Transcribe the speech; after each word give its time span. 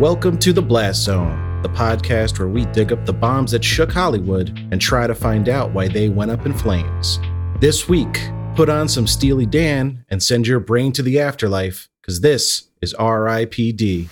Welcome 0.00 0.38
to 0.38 0.52
the 0.52 0.60
Blast 0.60 1.04
Zone, 1.04 1.62
the 1.62 1.68
podcast 1.68 2.40
where 2.40 2.48
we 2.48 2.64
dig 2.64 2.92
up 2.92 3.06
the 3.06 3.12
bombs 3.12 3.52
that 3.52 3.62
shook 3.62 3.92
Hollywood 3.92 4.48
and 4.72 4.80
try 4.80 5.06
to 5.06 5.14
find 5.14 5.48
out 5.48 5.70
why 5.70 5.86
they 5.86 6.08
went 6.08 6.32
up 6.32 6.46
in 6.46 6.52
flames. 6.52 7.20
This 7.60 7.88
week, 7.88 8.28
put 8.56 8.68
on 8.68 8.88
some 8.88 9.06
Steely 9.06 9.46
Dan 9.46 10.04
and 10.08 10.20
send 10.20 10.48
your 10.48 10.58
brain 10.58 10.90
to 10.94 11.02
the 11.04 11.20
afterlife, 11.20 11.88
because 12.02 12.22
this 12.22 12.70
is 12.82 12.92
RIPD. 12.98 14.08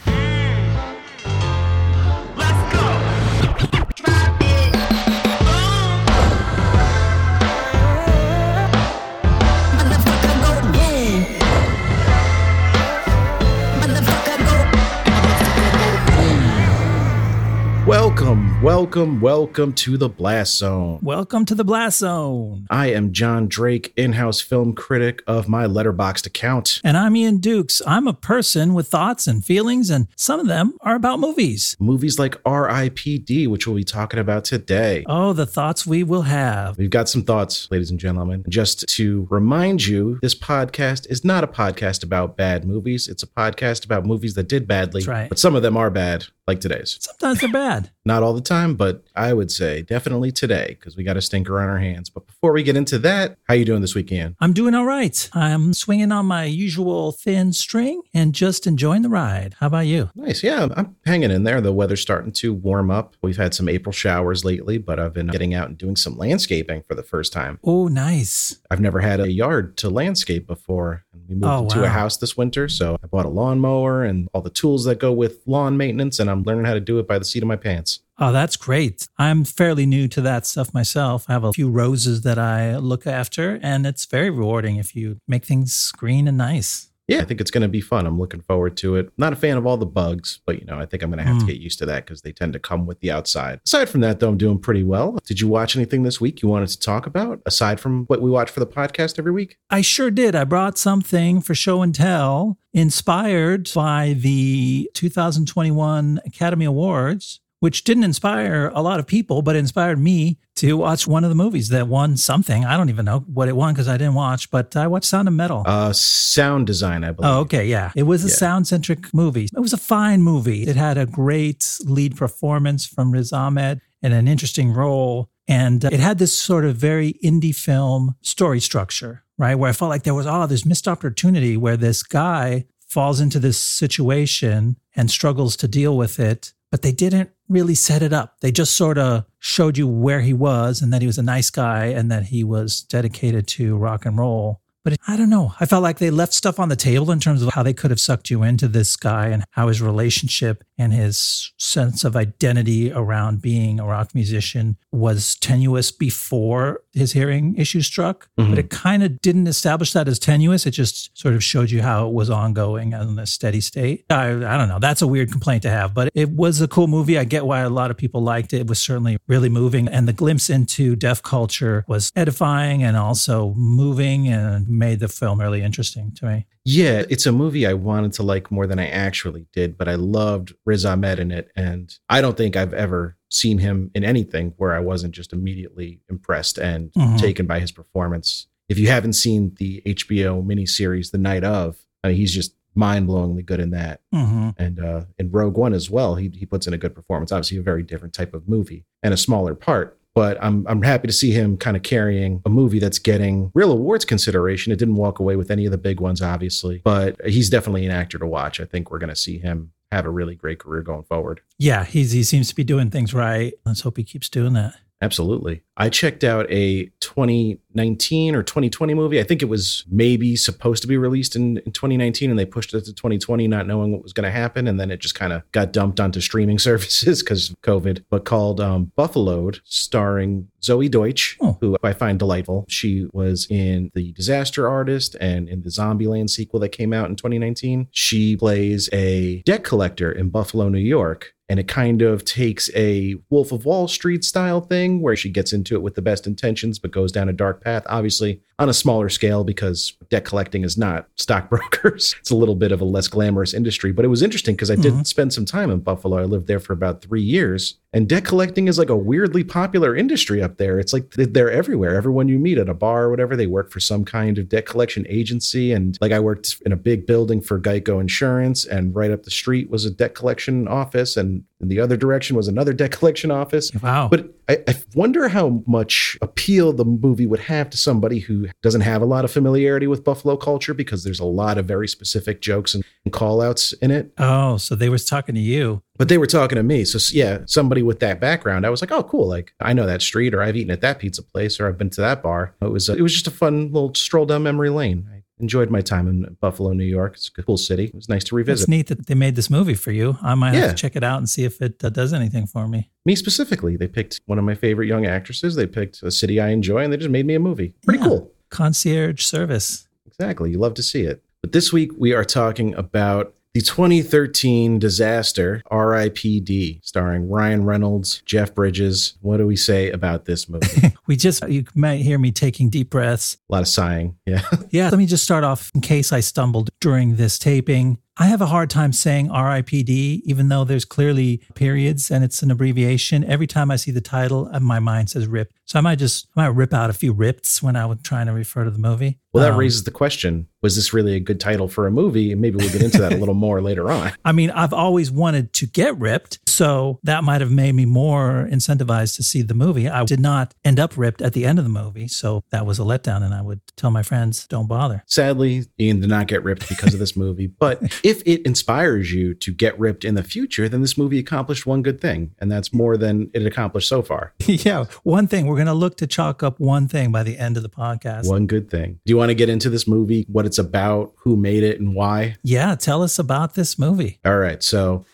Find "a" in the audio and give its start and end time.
28.06-28.12, 41.42-41.48, 43.25-43.28, 51.17-51.23, 69.21-69.31, 71.84-71.89, 73.27-73.29, 81.44-81.52, 89.33-89.36, 108.75-108.83, 118.25-118.28, 119.72-119.77, 120.99-121.06, 141.19-141.22, 153.78-153.84, 163.19-163.26, 165.03-165.06, 166.60-166.69, 167.60-167.71, 177.27-177.33, 196.72-196.78, 197.59-197.62, 199.12-199.17, 202.45-202.50, 210.06-210.11, 216.48-216.84, 238.92-239.42, 242.74-243.16, 247.28-247.33, 248.68-248.72, 252.30-252.36, 252.80-252.84, 258.88-258.96, 262.70-262.74, 266.72-266.76, 269.84-269.90, 279.02-279.04, 281.20-281.25, 292.88-292.94, 293.26-293.31, 297.37-297.43, 306.02-306.10, 307.34-307.40, 323.50-323.52, 328.42-328.46, 336.90-336.92, 341.16-341.20, 341.86-341.90, 343.14-343.16, 352.78-352.82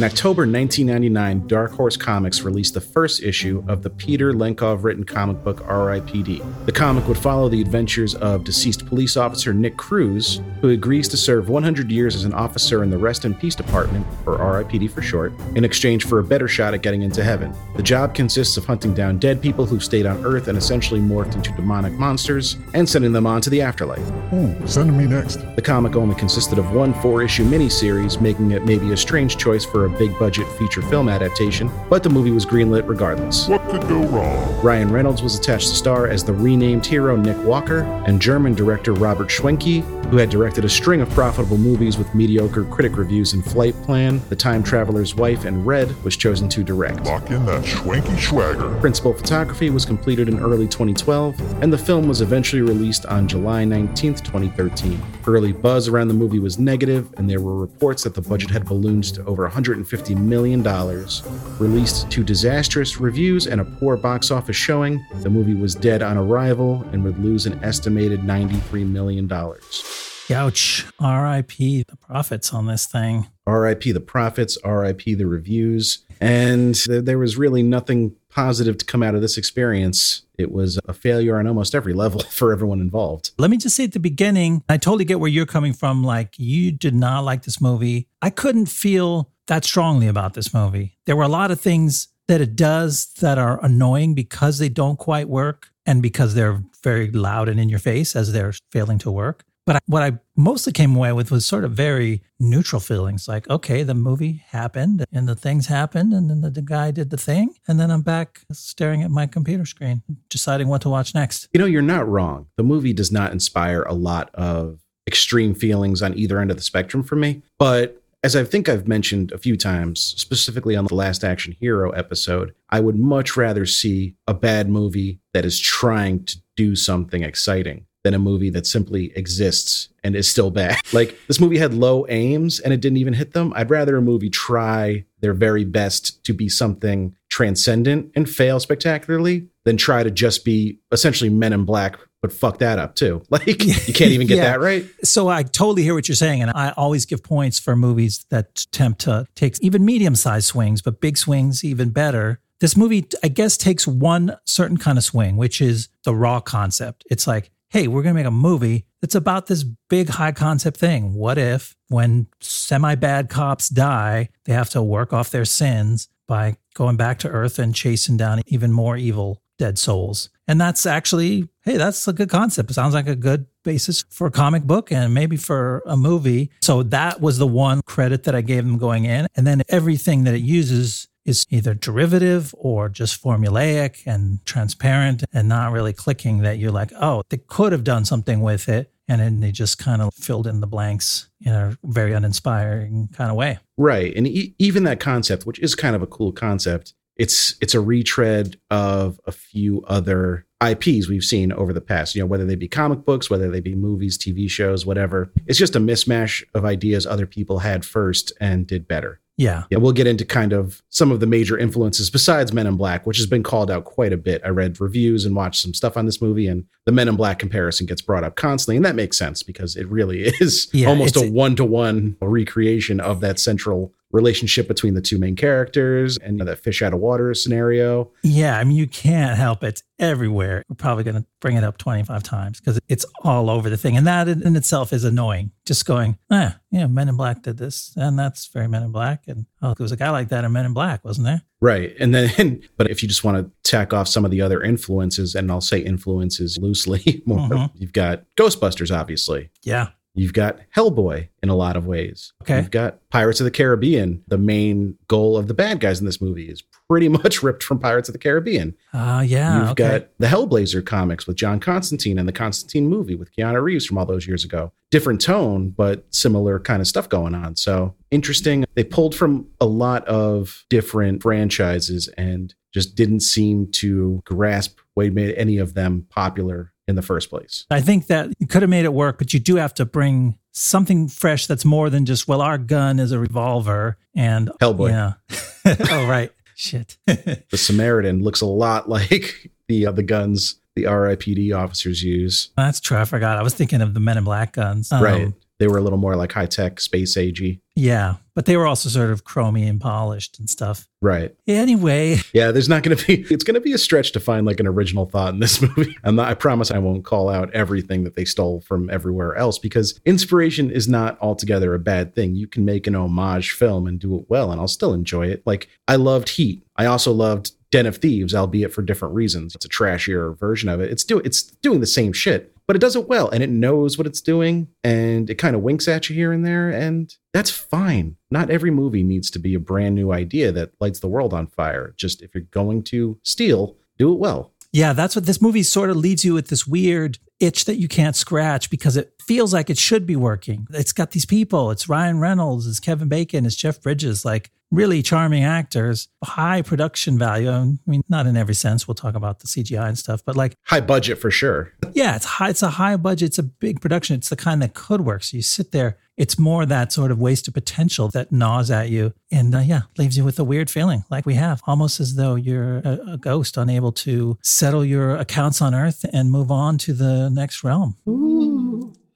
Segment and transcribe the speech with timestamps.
[0.00, 5.04] in October 1999, Dark Horse Comics released the first issue of the Peter Lenkov written
[5.04, 6.64] comic book RIPD.
[6.64, 11.18] The comic would follow the adventures of deceased police officer Nick Cruz, who agrees to
[11.18, 15.02] serve 100 years as an officer in the Rest in Peace Department, or RIPD for
[15.02, 17.52] short, in exchange for a better shot at getting into heaven.
[17.76, 21.34] The job consists of hunting down dead people who stayed on Earth and essentially morphed
[21.34, 24.32] into demonic monsters and sending them on to the afterlife.
[24.32, 25.40] Ooh, send me next.
[25.56, 29.59] The comic only consisted of one four issue miniseries, making it maybe a strange choice
[29.64, 33.48] for a big budget feature film adaptation, but the movie was greenlit regardless.
[33.48, 34.60] What could go wrong?
[34.62, 38.92] Ryan Reynolds was attached to star as the renamed hero Nick Walker, and German director
[38.92, 43.42] Robert Schwentke, who had directed a string of profitable movies with mediocre critic reviews in
[43.42, 47.04] Flight Plan, The Time Traveler's Wife, and Red, was chosen to direct.
[47.04, 48.74] Lock in that schwanky swagger.
[48.80, 53.64] Principal photography was completed in early 2012, and the film was eventually released on July
[53.64, 55.00] 19, 2013.
[55.26, 58.64] Early buzz around the movie was negative, and there were reports that the budget had
[58.64, 60.62] ballooned to over $150 million.
[61.58, 66.16] Released to disastrous reviews and a poor box office showing, the movie was dead on
[66.16, 69.30] arrival and would lose an estimated $93 million.
[70.32, 70.86] Ouch.
[71.00, 73.28] RIP the profits on this thing.
[73.46, 76.04] RIP the profits, RIP the reviews.
[76.20, 80.22] And th- there was really nothing positive to come out of this experience.
[80.38, 83.32] It was a failure on almost every level for everyone involved.
[83.38, 86.04] Let me just say at the beginning, I totally get where you're coming from.
[86.04, 88.06] Like, you did not like this movie.
[88.22, 90.96] I couldn't feel that strongly about this movie.
[91.06, 94.96] There were a lot of things that it does that are annoying because they don't
[94.96, 99.10] quite work and because they're very loud and in your face as they're failing to
[99.10, 99.44] work.
[99.66, 103.82] But what I mostly came away with was sort of very neutral feelings like, okay,
[103.82, 107.54] the movie happened and the things happened and then the, the guy did the thing.
[107.66, 111.48] And then I'm back staring at my computer screen, deciding what to watch next.
[111.52, 112.46] You know, you're not wrong.
[112.56, 116.62] The movie does not inspire a lot of extreme feelings on either end of the
[116.62, 117.42] spectrum for me.
[117.58, 121.90] But as I think I've mentioned a few times, specifically on the Last Action Hero
[121.92, 127.22] episode, I would much rather see a bad movie that is trying to do something
[127.22, 130.78] exciting than a movie that simply exists and is still bad.
[130.92, 133.52] Like this movie had low aims and it didn't even hit them.
[133.54, 139.48] I'd rather a movie try their very best to be something transcendent and fail spectacularly
[139.64, 143.22] than try to just be essentially Men in Black, but fuck that up too.
[143.30, 144.50] Like you can't even get Yeah.
[144.50, 144.84] that right.
[145.04, 148.64] So I totally hear what you're saying, and I always give points for movies that
[148.66, 152.40] attempt to take even medium-sized swings, but big swings even better.
[152.58, 157.04] This movie, I guess, takes one certain kind of swing, which is the raw concept.
[157.10, 160.76] It's like, hey, we're going to make a movie that's about this big high concept
[160.76, 161.14] thing.
[161.14, 166.56] What if, when semi bad cops die, they have to work off their sins by
[166.74, 170.30] going back to Earth and chasing down even more evil dead souls?
[170.48, 172.70] And that's actually, hey, that's a good concept.
[172.70, 176.50] It sounds like a good basis for a comic book and maybe for a movie.
[176.62, 179.26] So that was the one credit that I gave them going in.
[179.36, 185.48] And then everything that it uses is either derivative or just formulaic and transparent and
[185.48, 188.92] not really clicking that you're like, oh, they could have done something with it.
[189.06, 193.30] And then they just kind of filled in the blanks in a very uninspiring kind
[193.30, 193.58] of way.
[193.80, 194.14] Right.
[194.14, 197.80] And e- even that concept, which is kind of a cool concept, it's it's a
[197.80, 202.56] retread of a few other IPs we've seen over the past, you know, whether they
[202.56, 205.32] be comic books, whether they be movies, TV shows, whatever.
[205.46, 209.18] It's just a mismatch of ideas other people had first and did better.
[209.40, 209.64] Yeah.
[209.70, 213.06] Yeah, we'll get into kind of some of the major influences besides Men in Black,
[213.06, 214.42] which has been called out quite a bit.
[214.44, 217.38] I read reviews and watched some stuff on this movie, and the Men in Black
[217.38, 218.76] comparison gets brought up constantly.
[218.76, 223.00] And that makes sense because it really is Yeah, almost a one to one recreation
[223.00, 226.92] of that central relationship between the two main characters and you know, that fish out
[226.92, 228.10] of water scenario.
[228.22, 229.68] Yeah, I mean, you can't help it.
[229.68, 230.64] It's everywhere.
[230.68, 233.96] We're probably going to bring it up 25 times because it's all over the thing.
[233.96, 235.52] And that in itself is annoying.
[235.64, 239.24] Just going, ah, yeah, Men in Black did this, and that's very Men in Black.
[239.28, 241.42] And oh, there was a guy like that in Men in Black, wasn't there?
[241.60, 241.94] Right.
[242.00, 245.34] And then, but if you just want to tack off some of the other influences,
[245.36, 247.70] and I'll say influences loosely more, Mhm.
[247.74, 249.50] you've got Ghostbusters, obviously.
[249.62, 249.90] Yeah.
[250.14, 252.32] You've got Hellboy in a lot of ways.
[252.42, 252.58] Okay.
[252.58, 254.24] You've got Pirates of the Caribbean.
[254.28, 257.78] The main goal of the bad guys in this movie is pretty much ripped from
[257.78, 258.76] Pirates of the Caribbean.
[258.92, 259.60] Uh, yeah.
[259.60, 259.98] You've okay.
[259.98, 263.98] got the Hellblazer comics with John Constantine and the Constantine movie with Keanu Reeves from
[263.98, 264.72] all those years ago.
[264.90, 267.54] Different tone, but similar kind of stuff going on.
[267.54, 268.64] So interesting.
[268.74, 275.12] They pulled from a lot of different franchises and just didn't seem to grasp what
[275.12, 277.64] made any of them popular in the first place.
[277.70, 280.36] I think that you could have made it work, but you do have to bring
[280.52, 284.90] something fresh that's more than just, well, our gun is a revolver and Hellboy.
[284.90, 285.76] Yeah.
[285.90, 286.30] oh, right.
[286.54, 286.98] Shit.
[287.06, 292.50] The Samaritan looks a lot like the uh, the guns the RIPD officers use.
[292.56, 292.98] That's true.
[292.98, 293.38] I forgot.
[293.38, 294.92] I was thinking of the Men in Black guns.
[294.92, 295.32] Um, right.
[295.60, 297.60] They were a little more like high tech, space agey.
[297.76, 298.14] Yeah.
[298.34, 300.88] But they were also sort of chromy and polished and stuff.
[301.02, 301.36] Right.
[301.46, 303.26] Anyway, Yeah, there's not going to be.
[303.32, 305.94] It's going to be a stretch to find like an original thought in this movie.
[306.02, 309.58] I'm not, I promise I won't call out everything that they stole from everywhere else
[309.58, 312.34] because inspiration is not altogether a bad thing.
[312.34, 315.42] You can make an homage film and do it well, and I'll still enjoy it.
[315.44, 316.64] Like I loved Heat.
[316.76, 319.54] I also loved Den of Thieves, albeit for different reasons.
[319.54, 320.90] It's a trashier version of it.
[320.90, 323.98] It's do it's doing the same shit, but it does it well, and it knows
[323.98, 327.50] what it's doing, and it kind of winks at you here and there, and that's
[327.50, 328.14] fine.
[328.30, 331.48] Not every movie needs to be a brand new idea that lights the world on
[331.48, 331.92] fire.
[331.96, 334.52] Just if you're going to steal, do it well.
[334.72, 337.88] yeah, that's what this movie sort of leaves you with this weird itch that you
[337.88, 340.68] can't scratch because it feels like it should be working.
[340.70, 341.72] It's got these people.
[341.72, 347.18] It's Ryan Reynolds, it's Kevin Bacon, it's Jeff Bridges, like really charming actors, high production
[347.18, 347.50] value.
[347.50, 348.86] I mean, not in every sense.
[348.86, 351.72] We'll talk about the CGI and stuff, but like High budget for sure.
[351.92, 352.50] Yeah, it's high.
[352.50, 353.30] It's a high budget.
[353.30, 354.16] It's a big production.
[354.16, 355.24] It's the kind that could work.
[355.24, 355.98] So you sit there.
[356.16, 360.18] It's more that sort of wasted potential that gnaws at you, and uh, yeah, leaves
[360.18, 363.56] you with a weird feeling, like we have, almost as though you're a, a ghost,
[363.56, 367.96] unable to settle your accounts on Earth and move on to the next realm.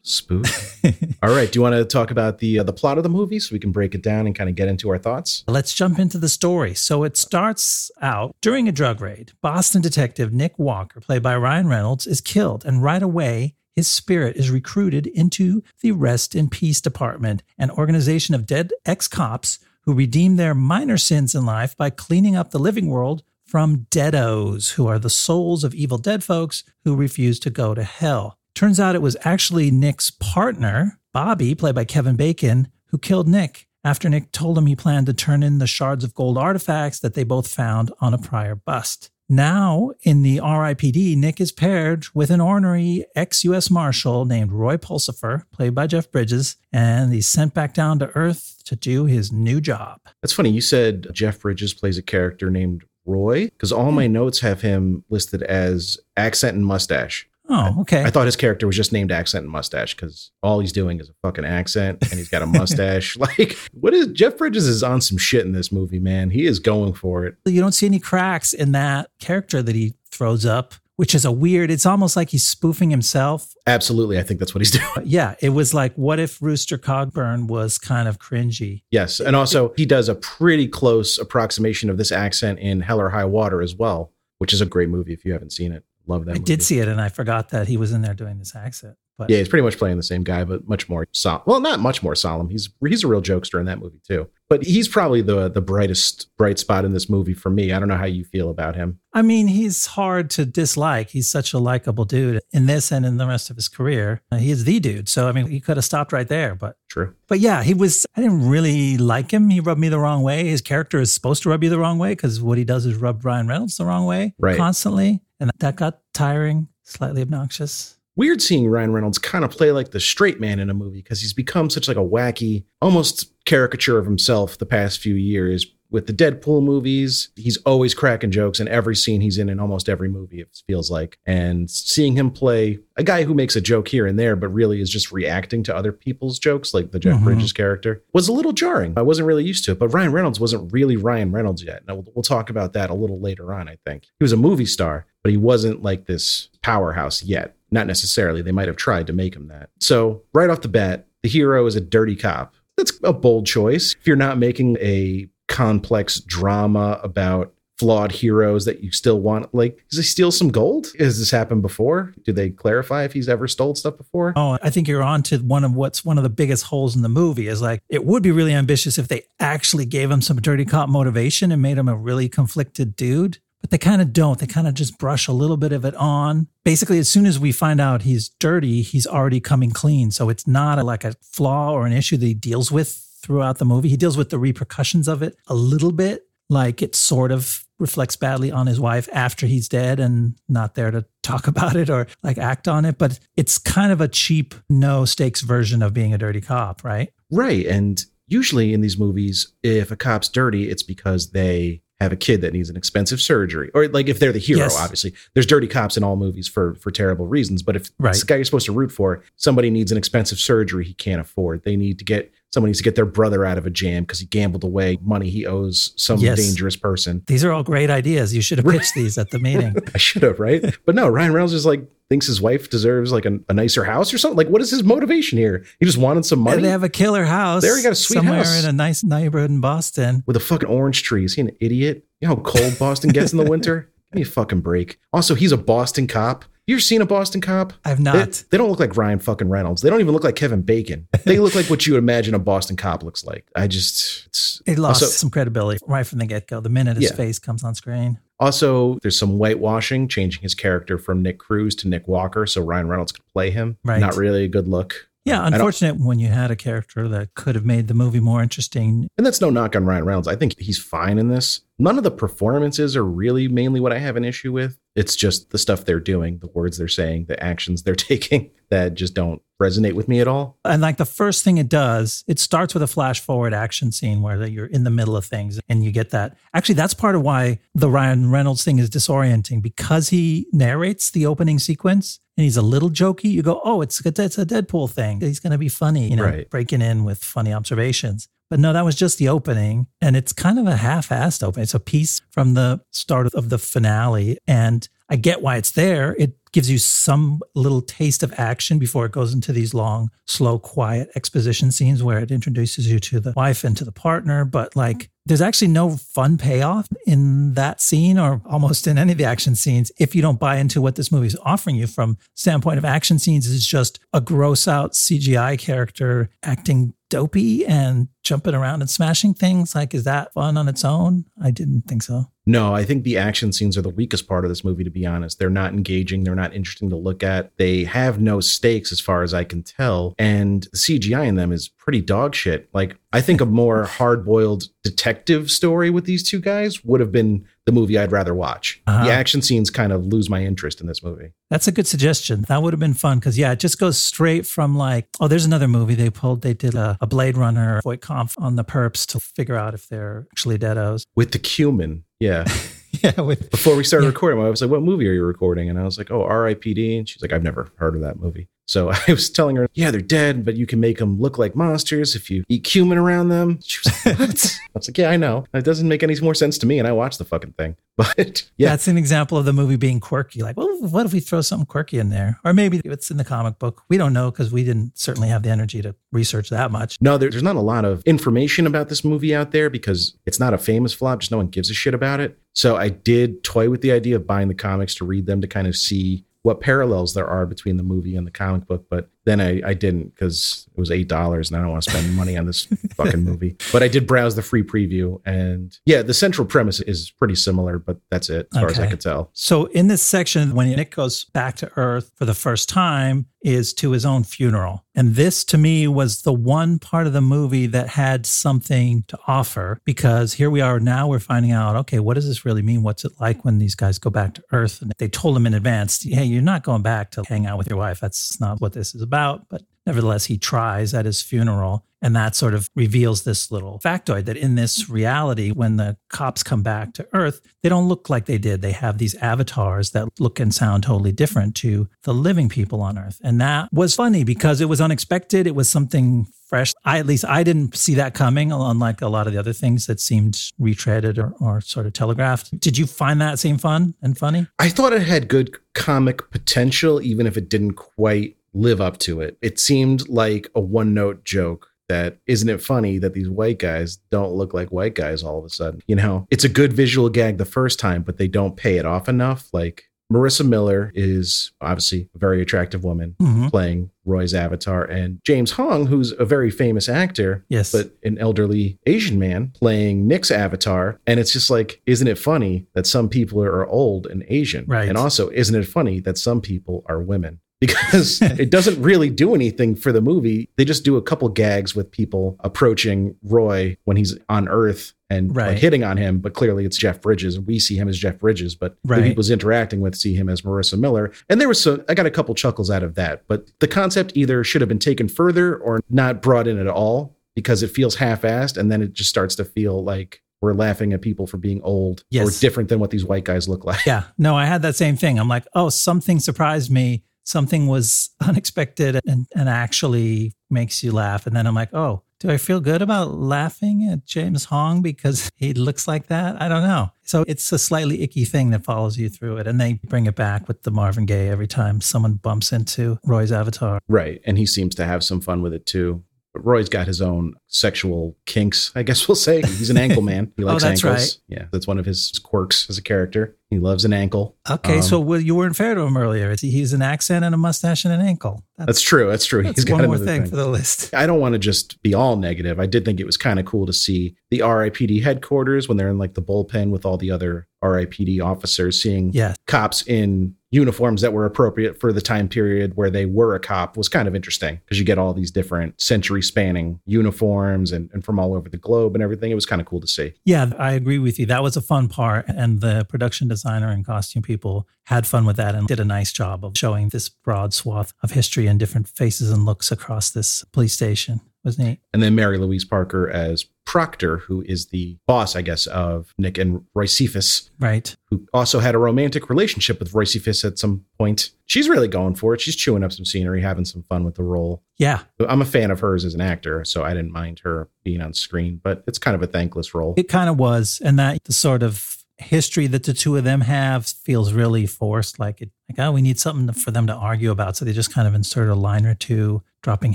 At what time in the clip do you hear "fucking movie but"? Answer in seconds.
392.96-393.82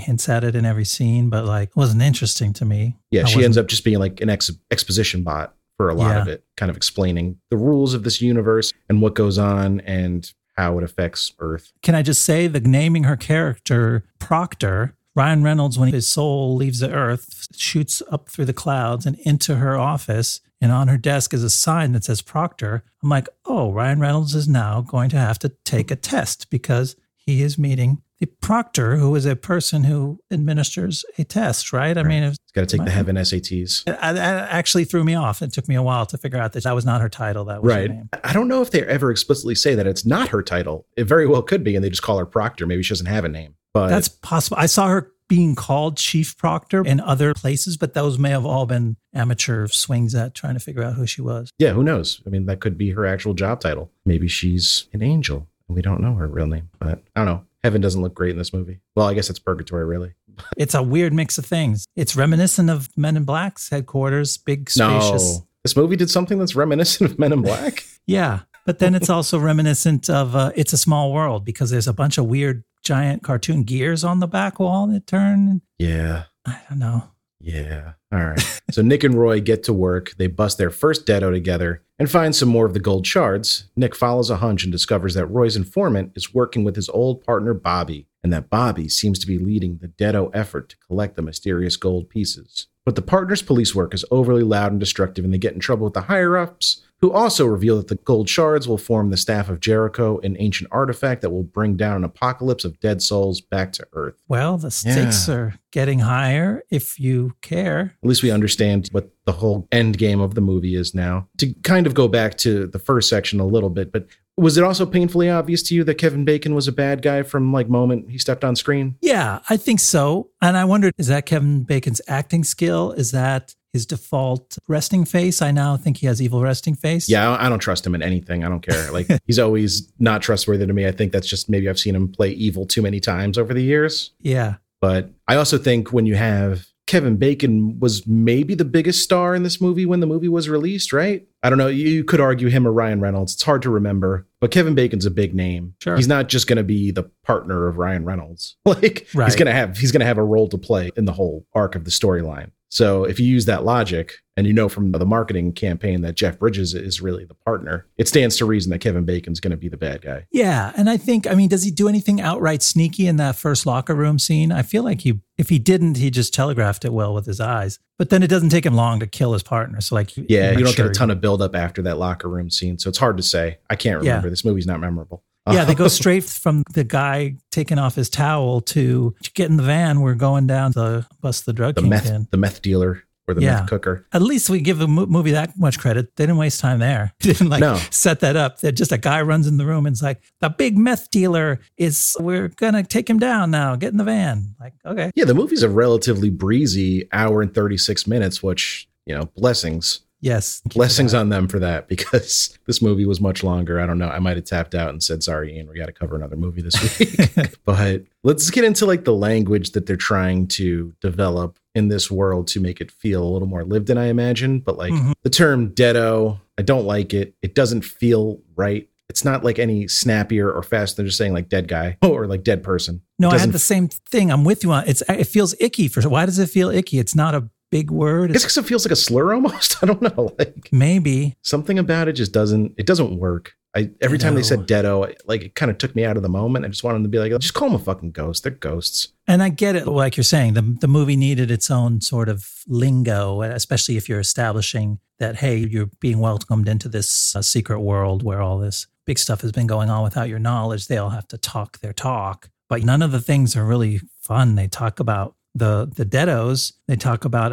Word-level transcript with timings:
hints 0.00 0.28
at 0.28 0.44
it 0.44 0.54
in 0.54 0.66
every 0.66 0.84
scene, 0.84 1.30
but 1.30 1.46
like 1.46 1.68
it 1.70 1.76
wasn't 1.76 2.02
interesting 2.02 2.52
to 2.52 2.64
me. 2.66 2.96
Yeah, 3.10 3.22
I 3.22 3.24
she 3.24 3.36
wasn't- 3.36 3.44
ends 3.46 3.56
up 3.58 3.68
just 3.68 3.84
being 3.84 3.98
like 3.98 4.20
an 4.20 4.28
ex- 4.28 4.50
exposition 4.70 5.22
bot 5.22 5.54
for 5.78 5.88
a 5.88 5.94
lot 5.94 6.10
Yeah. 6.16 6.22
of 6.22 6.28
it, 6.28 6.44
kind 6.58 6.68
of 6.68 6.76
explaining 6.76 7.36
the 7.50 7.56
rules 7.56 7.94
of 7.94 8.02
this 8.02 8.20
universe 8.20 8.72
and 8.90 9.00
what 9.00 9.14
goes 9.14 9.38
on 9.38 9.80
and 9.80 10.30
how 10.56 10.76
it 10.76 10.84
affects 10.84 11.32
Earth. 11.38 11.72
Can 11.82 11.94
I 11.94 12.02
just 12.02 12.22
say 12.22 12.48
the 12.48 12.60
naming 12.60 13.04
her 13.04 13.16
character 13.16 14.04
Proctor, 14.18 14.94
Ryan 15.14 15.42
Reynolds, 15.42 15.78
when 15.78 15.92
his 15.92 16.06
soul 16.10 16.54
leaves 16.56 16.80
the 16.80 16.90
earth, 16.92 17.46
shoots 17.56 18.02
up 18.10 18.28
through 18.28 18.44
the 18.44 18.52
clouds 18.52 19.06
and 19.06 19.18
into 19.20 19.56
her 19.56 19.76
office. 19.78 20.40
And 20.60 20.70
on 20.72 20.88
her 20.88 20.98
desk 20.98 21.32
is 21.32 21.42
a 21.42 21.48
sign 21.50 21.92
that 21.92 22.04
says 22.04 22.20
Proctor. 22.20 22.84
I'm 23.02 23.08
like, 23.08 23.28
oh, 23.46 23.72
Ryan 23.72 23.98
Reynolds 24.00 24.34
is 24.34 24.46
now 24.46 24.82
going 24.82 25.08
to 25.10 25.16
have 25.16 25.38
to 25.40 25.48
take 25.64 25.90
a 25.90 25.96
test 25.96 26.50
because 26.50 26.96
he 27.16 27.42
is 27.42 27.56
meeting 27.58 28.02
the 28.20 28.26
proctor, 28.26 28.96
who 28.96 29.14
is 29.16 29.24
a 29.26 29.34
person 29.34 29.84
who 29.84 30.20
administers 30.30 31.04
a 31.18 31.24
test, 31.24 31.72
right? 31.72 31.96
I 31.96 32.02
mean, 32.02 32.22
It's 32.22 32.38
got 32.54 32.68
to 32.68 32.76
take 32.76 32.84
the 32.84 32.90
heaven 32.90 33.16
SATs. 33.16 33.82
it, 33.86 33.90
uh, 33.92 34.12
it 34.12 34.18
actually 34.18 34.84
threw 34.84 35.02
me 35.04 35.14
off. 35.14 35.40
It 35.42 35.52
took 35.52 35.66
me 35.68 35.74
a 35.74 35.82
while 35.82 36.04
to 36.06 36.18
figure 36.18 36.38
out 36.38 36.52
that 36.52 36.64
that 36.64 36.74
was 36.74 36.84
not 36.84 37.00
her 37.00 37.08
title. 37.08 37.46
That 37.46 37.62
was 37.62 37.72
her 37.72 37.80
Right. 37.80 37.90
name. 37.90 38.08
I 38.22 38.32
don't 38.32 38.46
know 38.48 38.60
if 38.62 38.70
they 38.70 38.82
ever 38.86 39.10
explicitly 39.10 39.54
say 39.54 39.74
that 39.74 39.86
it's 39.86 40.04
not 40.04 40.28
her 40.28 40.42
title. 40.42 40.86
It 40.96 41.04
very 41.04 41.26
well 41.26 41.42
could 41.42 41.64
be, 41.64 41.74
and 41.76 41.84
they 41.84 41.88
just 41.90 42.02
call 42.02 42.18
her 42.18 42.26
Proctor. 42.26 42.66
Maybe 42.66 42.82
she 42.82 42.90
doesn't 42.92 43.06
have 43.06 43.24
a 43.24 43.28
name. 43.28 43.54
But 43.72 43.88
That's 43.88 44.08
possible. 44.08 44.56
I 44.60 44.66
saw 44.66 44.88
her 44.88 45.12
being 45.28 45.54
called 45.54 45.96
chief 45.96 46.36
proctor 46.36 46.82
in 46.84 46.98
other 47.00 47.32
places, 47.34 47.76
but 47.76 47.94
those 47.94 48.18
may 48.18 48.30
have 48.30 48.44
all 48.44 48.66
been 48.66 48.96
amateur 49.14 49.68
swings 49.68 50.12
at 50.12 50.34
trying 50.34 50.54
to 50.54 50.60
figure 50.60 50.82
out 50.82 50.94
who 50.94 51.06
she 51.06 51.22
was. 51.22 51.50
yeah, 51.56 51.70
who 51.70 51.84
knows? 51.84 52.20
I 52.26 52.30
mean, 52.30 52.46
that 52.46 52.58
could 52.60 52.76
be 52.76 52.90
her 52.90 53.06
actual 53.06 53.32
job 53.34 53.60
title. 53.60 53.92
Maybe 54.04 54.26
she's 54.26 54.88
an 54.92 55.02
angel, 55.04 55.46
we 55.74 55.82
don't 55.82 56.00
know 56.00 56.14
her 56.14 56.26
real 56.26 56.46
name. 56.46 56.68
But 56.78 57.02
I 57.14 57.20
don't 57.20 57.26
know. 57.26 57.44
Heaven 57.62 57.80
doesn't 57.80 58.00
look 58.00 58.14
great 58.14 58.30
in 58.30 58.38
this 58.38 58.52
movie. 58.54 58.80
Well, 58.96 59.06
I 59.06 59.14
guess 59.14 59.28
it's 59.30 59.38
purgatory, 59.38 59.84
really. 59.84 60.14
It's 60.56 60.74
a 60.74 60.82
weird 60.82 61.12
mix 61.12 61.36
of 61.36 61.44
things. 61.44 61.84
It's 61.96 62.16
reminiscent 62.16 62.70
of 62.70 62.88
Men 62.96 63.16
in 63.18 63.24
Black's 63.24 63.68
headquarters, 63.68 64.38
big, 64.38 64.70
spacious. 64.70 65.36
No, 65.38 65.46
this 65.64 65.76
movie 65.76 65.96
did 65.96 66.08
something 66.08 66.38
that's 66.38 66.54
reminiscent 66.56 67.10
of 67.10 67.18
Men 67.18 67.32
in 67.32 67.42
Black. 67.42 67.84
Yeah. 68.06 68.40
But 68.66 68.78
then 68.78 68.94
it's 68.94 69.10
also 69.10 69.38
reminiscent 69.38 70.08
of 70.10 70.34
uh, 70.34 70.50
It's 70.56 70.72
a 70.72 70.78
Small 70.78 71.12
World 71.12 71.44
because 71.44 71.70
there's 71.70 71.86
a 71.88 71.92
bunch 71.92 72.16
of 72.18 72.24
weird 72.26 72.64
giant 72.82 73.22
cartoon 73.22 73.62
gears 73.64 74.02
on 74.02 74.20
the 74.20 74.26
back 74.26 74.58
wall 74.58 74.86
that 74.88 75.06
turn. 75.06 75.60
yeah. 75.78 76.24
I 76.46 76.58
don't 76.68 76.78
know. 76.78 77.04
Yeah. 77.40 77.92
All 78.12 78.24
right. 78.24 78.60
so 78.70 78.82
Nick 78.82 79.02
and 79.02 79.14
Roy 79.14 79.40
get 79.40 79.62
to 79.64 79.72
work. 79.72 80.12
They 80.18 80.26
bust 80.26 80.58
their 80.58 80.70
first 80.70 81.06
deado 81.06 81.32
together 81.32 81.82
and 81.98 82.10
find 82.10 82.36
some 82.36 82.48
more 82.48 82.66
of 82.66 82.74
the 82.74 82.80
gold 82.80 83.06
shards. 83.06 83.64
Nick 83.76 83.94
follows 83.94 84.30
a 84.30 84.36
hunch 84.36 84.62
and 84.62 84.72
discovers 84.72 85.14
that 85.14 85.26
Roy's 85.26 85.56
informant 85.56 86.12
is 86.14 86.34
working 86.34 86.64
with 86.64 86.76
his 86.76 86.88
old 86.90 87.24
partner 87.24 87.54
Bobby, 87.54 88.06
and 88.22 88.32
that 88.32 88.50
Bobby 88.50 88.88
seems 88.88 89.18
to 89.20 89.26
be 89.26 89.38
leading 89.38 89.78
the 89.78 89.88
deado 89.88 90.30
effort 90.34 90.68
to 90.70 90.76
collect 90.86 91.16
the 91.16 91.22
mysterious 91.22 91.76
gold 91.76 92.08
pieces. 92.08 92.68
But 92.84 92.96
the 92.96 93.02
partners' 93.02 93.42
police 93.42 93.74
work 93.74 93.94
is 93.94 94.04
overly 94.10 94.42
loud 94.42 94.72
and 94.72 94.80
destructive, 94.80 95.24
and 95.24 95.32
they 95.32 95.38
get 95.38 95.54
in 95.54 95.60
trouble 95.60 95.84
with 95.84 95.94
the 95.94 96.02
higher 96.02 96.36
ups, 96.36 96.82
who 97.00 97.12
also 97.12 97.46
reveal 97.46 97.76
that 97.78 97.88
the 97.88 97.94
gold 97.94 98.28
shards 98.28 98.68
will 98.68 98.78
form 98.78 99.10
the 99.10 99.16
Staff 99.16 99.48
of 99.48 99.60
Jericho, 99.60 100.18
an 100.18 100.36
ancient 100.38 100.68
artifact 100.70 101.22
that 101.22 101.30
will 101.30 101.42
bring 101.42 101.76
down 101.76 101.96
an 101.96 102.04
apocalypse 102.04 102.64
of 102.64 102.78
dead 102.80 103.00
souls 103.00 103.40
back 103.40 103.72
to 103.72 103.86
Earth. 103.94 104.14
Well, 104.28 104.58
the 104.58 104.70
stakes 104.70 105.28
are 105.28 105.54
getting 105.72 106.00
higher 106.00 106.62
if 106.70 107.00
you 107.00 107.34
care. 107.40 107.94
At 108.02 108.08
least 108.08 108.22
we 108.22 108.30
understand 108.30 108.88
what 108.92 109.10
the 109.24 109.32
whole 109.32 109.66
end 109.72 109.96
game 109.96 110.20
of 110.20 110.34
the 110.34 110.40
movie 110.40 110.74
is 110.74 110.94
now. 110.94 111.28
To 111.38 111.54
kind 111.62 111.86
of 111.86 111.94
go 111.94 112.08
back 112.08 112.36
to 112.38 112.66
the 112.66 112.78
first 112.78 113.08
section 113.08 113.40
a 113.40 113.46
little 113.46 113.70
bit, 113.70 113.92
but 113.92 114.06
Was 114.40 114.56
it 114.56 114.64
also 114.64 114.86
painfully 114.86 115.28
obvious 115.28 115.62
to 115.64 115.74
you 115.74 115.84
that 115.84 115.96
Kevin 115.96 116.24
Bacon 116.24 116.54
was 116.54 116.66
a 116.66 116.72
bad 116.72 117.02
guy 117.02 117.22
from 117.22 117.52
like 117.52 117.68
moment 117.68 118.10
he 118.10 118.16
stepped 118.16 118.42
on 118.42 118.56
screen? 118.56 118.96
Yeah, 119.02 119.40
I 119.50 119.58
think 119.58 119.80
so. 119.80 120.30
And 120.40 120.56
I 120.56 120.64
wondered, 120.64 120.94
is 120.96 121.08
that 121.08 121.26
Kevin 121.26 121.62
Bacon's 121.62 122.00
acting 122.08 122.44
skill? 122.44 122.92
Is 122.92 123.10
that 123.10 123.54
his 123.72 123.86
default 123.86 124.58
resting 124.68 125.04
face? 125.04 125.42
I 125.42 125.50
now 125.50 125.76
think 125.76 125.98
he 125.98 126.06
has 126.06 126.20
evil 126.20 126.42
resting 126.42 126.74
face. 126.74 127.08
Yeah, 127.08 127.36
I 127.38 127.48
don't, 127.48 127.58
trust 127.60 127.86
him 127.86 127.94
in 127.94 128.02
anything. 128.02 128.44
I 128.44 128.48
don't 128.48 128.60
care. 128.66 128.90
Like 128.90 129.06
he's 129.26 129.38
always 129.38 129.92
not 129.98 130.22
trustworthy 130.22 130.66
to 130.66 130.72
me. 130.72 130.86
I 130.86 130.92
think 130.92 131.12
that's 131.12 131.28
just 131.28 131.48
maybe 131.50 131.68
I've 131.68 131.78
seen 131.78 131.94
him 131.94 132.08
play 132.08 132.30
evil 132.30 132.66
too 132.66 132.82
many 132.82 133.00
times 133.00 133.36
over 133.38 133.52
the 133.54 133.62
years. 133.62 134.12
Yeah. 134.20 134.54
But 134.80 135.10
I 135.28 135.36
also 135.36 135.58
think 135.58 135.92
when 135.92 136.06
you 136.06 136.14
have 136.16 136.66
Kevin 136.86 137.16
Bacon 137.18 137.78
was 137.78 138.04
maybe 138.06 138.54
the 138.56 138.64
biggest 138.64 139.04
star 139.04 139.34
in 139.34 139.44
this 139.44 139.60
movie 139.60 139.86
when 139.86 140.00
the 140.00 140.06
movie 140.08 140.26
was 140.28 140.48
released, 140.48 140.92
right? 140.92 141.24
I 141.42 141.48
don't 141.48 141.58
know. 141.58 141.68
You 141.68 142.02
could 142.02 142.20
argue 142.20 142.48
him 142.48 142.66
or 142.66 142.72
Ryan 142.72 143.00
Reynolds. 143.00 143.34
It's 143.34 143.42
hard 143.44 143.62
to 143.62 143.70
remember, 143.70 144.26
but 144.40 144.50
Kevin 144.50 144.74
Bacon's 144.74 145.06
a 145.06 145.10
big 145.10 145.32
name. 145.34 145.74
Sure. 145.82 145.96
He's 145.96 146.08
not 146.08 146.28
just 146.28 146.48
going 146.48 146.56
to 146.56 146.64
be 146.64 146.90
the 146.90 147.04
partner 147.24 147.68
of 147.68 147.76
Ryan 147.76 148.04
Reynolds. 148.04 148.56
Like 148.64 149.06
Right. 149.14 149.26
he's 149.26 149.36
going 149.36 149.46
to 149.46 149.52
have 149.52 149.76
he's 149.76 149.92
going 149.92 150.00
to 150.00 150.06
have 150.06 150.18
a 150.18 150.24
role 150.24 150.48
to 150.48 150.58
play 150.58 150.90
in 150.96 151.04
the 151.04 151.12
whole 151.12 151.46
arc 151.54 151.76
of 151.76 151.84
the 151.84 151.90
storyline. 151.90 152.50
So 152.70 153.02
if 153.04 153.18
you 153.18 153.26
use 153.26 153.46
that 153.46 153.64
logic 153.64 154.14
and 154.36 154.46
you 154.46 154.52
know 154.52 154.68
from 154.68 154.92
the 154.92 155.04
marketing 155.04 155.52
campaign 155.52 156.02
that 156.02 156.14
Jeff 156.14 156.38
Bridges 156.38 156.72
is 156.72 157.00
really 157.02 157.24
the 157.24 157.34
partner, 157.34 157.86
it 157.98 158.06
stands 158.06 158.36
to 158.36 158.44
reason 158.44 158.70
that 158.70 158.78
Kevin 158.78 159.04
Bacon's 159.04 159.40
going 159.40 159.50
to 159.50 159.56
be 159.56 159.68
the 159.68 159.76
bad 159.76 160.02
guy. 160.02 160.24
Yeah. 160.30 160.72
And 160.76 160.88
I 160.88 160.96
think, 160.96 161.26
I 161.26 161.34
mean, 161.34 161.48
does 161.48 161.64
he 161.64 161.72
do 161.72 161.88
anything 161.88 162.20
outright 162.20 162.62
sneaky 162.62 163.08
in 163.08 163.16
that 163.16 163.34
first 163.34 163.66
locker 163.66 163.94
room 163.94 164.20
scene? 164.20 164.52
I 164.52 164.62
feel 164.62 164.84
like 164.84 165.00
he, 165.00 165.20
if 165.36 165.48
he 165.48 165.58
didn't, 165.58 165.96
he 165.96 166.10
just 166.12 166.32
telegraphed 166.32 166.84
it 166.84 166.92
well 166.92 167.12
with 167.12 167.26
his 167.26 167.40
eyes. 167.40 167.80
But 167.98 168.08
then 168.10 168.22
it 168.22 168.28
doesn't 168.28 168.50
take 168.50 168.64
him 168.64 168.74
long 168.74 169.00
to 169.00 169.06
kill 169.06 169.32
his 169.32 169.42
partner. 169.42 169.80
So, 169.80 169.96
like, 169.96 170.16
Yeah, 170.16 170.52
you 170.52 170.64
don't 170.64 170.76
get 170.76 170.86
a 170.86 170.90
ton 170.90 171.10
of 171.10 171.20
buildup 171.20 171.54
after 171.56 171.82
that 171.82 171.98
locker 171.98 172.28
room 172.28 172.50
scene, 172.50 172.78
so 172.78 172.88
it's 172.88 172.98
hard 172.98 173.16
to 173.16 173.22
say. 173.22 173.58
I 173.68 173.74
can't 173.76 174.02
Yeah. 174.04 174.12
remember. 174.12 174.30
This 174.30 174.44
movie's 174.44 174.66
not 174.66 174.80
memorable. 174.80 175.22
Yeah, 175.54 175.64
they 175.64 175.74
go 175.74 175.88
straight 176.00 176.24
from 176.24 176.62
the 176.72 176.84
guy 176.84 177.36
taking 177.50 177.78
off 177.78 177.94
his 177.94 178.08
towel 178.10 178.60
to 178.62 179.14
get 179.34 179.50
in 179.50 179.56
the 179.56 179.62
van. 179.62 180.00
We're 180.00 180.14
going 180.14 180.46
down 180.46 180.72
to 180.74 181.06
bust 181.20 181.46
the 181.46 181.52
drug 181.52 181.74
the 181.74 181.82
meth, 181.82 182.30
the 182.30 182.36
meth 182.36 182.62
dealer 182.62 183.02
or 183.28 183.34
the 183.34 183.42
Yeah. 183.42 183.60
meth 183.60 183.68
cooker. 183.68 184.06
At 184.12 184.22
least 184.22 184.50
we 184.50 184.60
give 184.60 184.78
the 184.78 184.88
mo- 184.88 185.06
movie 185.06 185.32
that 185.32 185.56
much 185.58 185.78
credit. 185.78 186.16
They 186.16 186.24
didn't 186.24 186.38
waste 186.38 186.60
time 186.60 186.78
there. 186.80 187.12
They 187.20 187.32
didn't 187.32 187.48
like 187.50 187.60
No. 187.60 187.76
set 187.90 188.20
that 188.20 188.34
up. 188.36 188.60
That 188.60 188.72
just 188.72 188.90
a 188.92 188.98
guy 188.98 189.20
runs 189.22 189.46
in 189.46 189.56
the 189.56 189.66
room 189.66 189.86
and 189.86 189.94
it's 189.94 190.02
like, 190.02 190.20
the 190.40 190.48
big 190.50 190.76
meth 190.78 191.10
dealer 191.10 191.60
is, 191.76 192.16
we're 192.18 192.48
going 192.48 192.74
to 192.74 192.82
take 192.82 193.08
him 193.08 193.18
down 193.18 193.50
now. 193.50 193.76
Get 193.76 193.92
in 193.92 193.98
the 193.98 194.04
van. 194.04 194.54
Like, 194.58 194.74
okay. 194.84 195.10
Yeah, 195.14 195.24
the 195.26 195.34
movie's 195.34 195.62
a 195.62 195.68
relatively 195.68 196.30
breezy 196.30 197.08
hour 197.12 197.40
and 197.42 197.54
thirty 197.54 197.76
six 197.76 198.06
minutes, 198.06 198.42
which 198.42 198.88
you 199.06 199.14
know, 199.16 199.24
blessings, 199.36 200.00
Yes. 200.22 200.60
blessings 200.66 201.14
on 201.14 201.30
them 201.30 201.48
for 201.48 201.58
that 201.60 201.88
because 201.88 202.58
this 202.66 202.82
movie 202.82 203.06
was 203.06 203.20
much 203.20 203.42
longer. 203.42 203.80
I 203.80 203.86
don't 203.86 203.98
know. 203.98 204.08
I 204.08 204.18
might 204.18 204.36
have 204.36 204.44
tapped 204.44 204.74
out 204.74 204.90
and 204.90 205.02
said, 205.02 205.22
"Sorry, 205.22 205.56
Ian, 205.56 205.68
we 205.68 205.76
got 205.78 205.86
to 205.86 205.92
cover 205.92 206.14
another 206.16 206.36
movie 206.36 206.60
this 206.62 206.98
week." 206.98 207.56
but 207.64 208.02
let's 208.22 208.50
get 208.50 208.64
into 208.64 208.84
like 208.86 209.04
the 209.04 209.14
language 209.14 209.70
that 209.72 209.86
they're 209.86 209.96
trying 209.96 210.46
to 210.48 210.92
develop 211.00 211.58
in 211.74 211.88
this 211.88 212.10
world 212.10 212.48
to 212.48 212.60
make 212.60 212.80
it 212.80 212.90
feel 212.90 213.22
a 213.22 213.30
little 213.30 213.48
more 213.48 213.64
lived 213.64 213.88
in. 213.90 213.96
I 213.98 214.06
imagine, 214.06 214.60
but 214.60 214.76
like 214.76 214.92
Mhm. 214.92 215.14
the 215.22 215.30
term 215.30 215.70
"deado," 215.70 216.40
I 216.58 216.62
don't 216.62 216.84
like 216.84 217.14
it. 217.14 217.34
It 217.42 217.54
doesn't 217.54 217.82
feel 217.84 218.40
right. 218.56 218.88
It's 219.08 219.24
not 219.24 219.42
like 219.42 219.58
any 219.58 219.88
snappier 219.88 220.50
or 220.52 220.62
faster 220.62 220.96
than 220.96 221.06
just 221.06 221.18
saying 221.18 221.32
like 221.32 221.48
"dead 221.48 221.66
guy" 221.66 221.96
or 222.02 222.26
like 222.26 222.44
"dead 222.44 222.62
person." 222.62 223.00
No, 223.18 223.30
I 223.30 223.38
had 223.38 223.52
the 223.52 223.58
same 223.58 223.88
thing. 223.88 224.30
I'm 224.30 224.44
with 224.44 224.64
you 224.64 224.72
on 224.72 224.84
it's. 224.86 225.02
It 225.08 225.24
feels 225.24 225.54
icky. 225.60 225.88
For 225.88 226.02
why 226.08 226.26
does 226.26 226.38
it 226.38 226.50
feel 226.50 226.68
icky? 226.68 226.98
It's 226.98 227.14
not 227.14 227.34
a 227.34 227.48
big 227.70 227.90
word. 227.90 228.30
I 228.30 228.32
guess 228.34 228.44
It's 228.44 228.54
because 228.54 228.64
it 228.64 228.68
feels 228.68 228.84
like 228.84 228.92
a 228.92 228.96
slur 228.96 229.34
almost. 229.34 229.76
I 229.82 229.86
don't 229.86 230.02
know. 230.02 230.34
Like 230.38 230.68
maybe. 230.72 231.36
something 231.42 231.78
about 231.78 232.08
it 232.08 232.14
just 232.14 232.32
doesn't. 232.32 232.74
It 232.76 232.86
doesn't 232.86 233.18
work. 233.18 233.54
I 233.74 233.90
every 234.00 234.18
time 234.18 234.34
they 234.34 234.42
said. 234.42 234.66
Deado, 234.66 235.14
like 235.26 235.42
it 235.42 235.54
kind 235.54 235.70
of 235.70 235.78
took 235.78 235.94
me 235.94 236.04
out 236.04 236.16
of 236.16 236.22
the 236.22 236.28
moment. 236.28 236.64
I 236.64 236.68
just 236.68 236.82
wanted 236.82 236.96
them 236.96 237.04
to 237.04 237.08
be 237.08 237.18
like, 237.18 237.32
just 237.40 237.54
call 237.54 237.68
them 237.68 237.80
a 237.80 237.84
fucking 237.84 238.10
ghost. 238.10 238.42
They're 238.42 238.52
ghosts. 238.52 239.08
And 239.28 239.42
I 239.42 239.48
get 239.48 239.76
it, 239.76 239.86
like 239.86 240.16
you're 240.16 240.24
saying, 240.24 240.54
the 240.54 240.76
the 240.80 240.88
movie 240.88 241.16
needed 241.16 241.50
its 241.50 241.70
own 241.70 242.00
sort 242.00 242.28
of 242.28 242.48
lingo, 242.66 243.42
especially 243.42 243.96
if 243.96 244.08
you're 244.08 244.20
establishing 244.20 244.98
that 245.18 245.36
hey, 245.36 245.56
you're 245.56 245.90
being 246.00 246.18
welcomed 246.18 246.68
into 246.68 246.88
this 246.88 247.36
uh, 247.36 247.42
secret 247.42 247.80
world 247.80 248.22
where 248.22 248.42
all 248.42 248.58
this 248.58 248.86
big 249.06 249.18
stuff 249.18 249.42
has 249.42 249.52
been 249.52 249.66
going 249.66 249.90
on 249.90 250.02
without 250.02 250.28
your 250.28 250.38
knowledge. 250.38 250.88
They 250.88 250.98
all 250.98 251.10
have 251.10 251.28
to 251.28 251.38
talk 251.38 251.78
their 251.78 251.92
talk, 251.92 252.50
but 252.68 252.82
none 252.82 253.02
of 253.02 253.12
the 253.12 253.20
things 253.20 253.56
are 253.56 253.64
really 253.64 254.00
fun. 254.20 254.56
They 254.56 254.66
talk 254.66 254.98
about 254.98 255.36
the 255.54 255.90
the 255.94 256.04
deados. 256.06 256.72
They 256.86 256.96
talk 256.96 257.24
about 257.24 257.52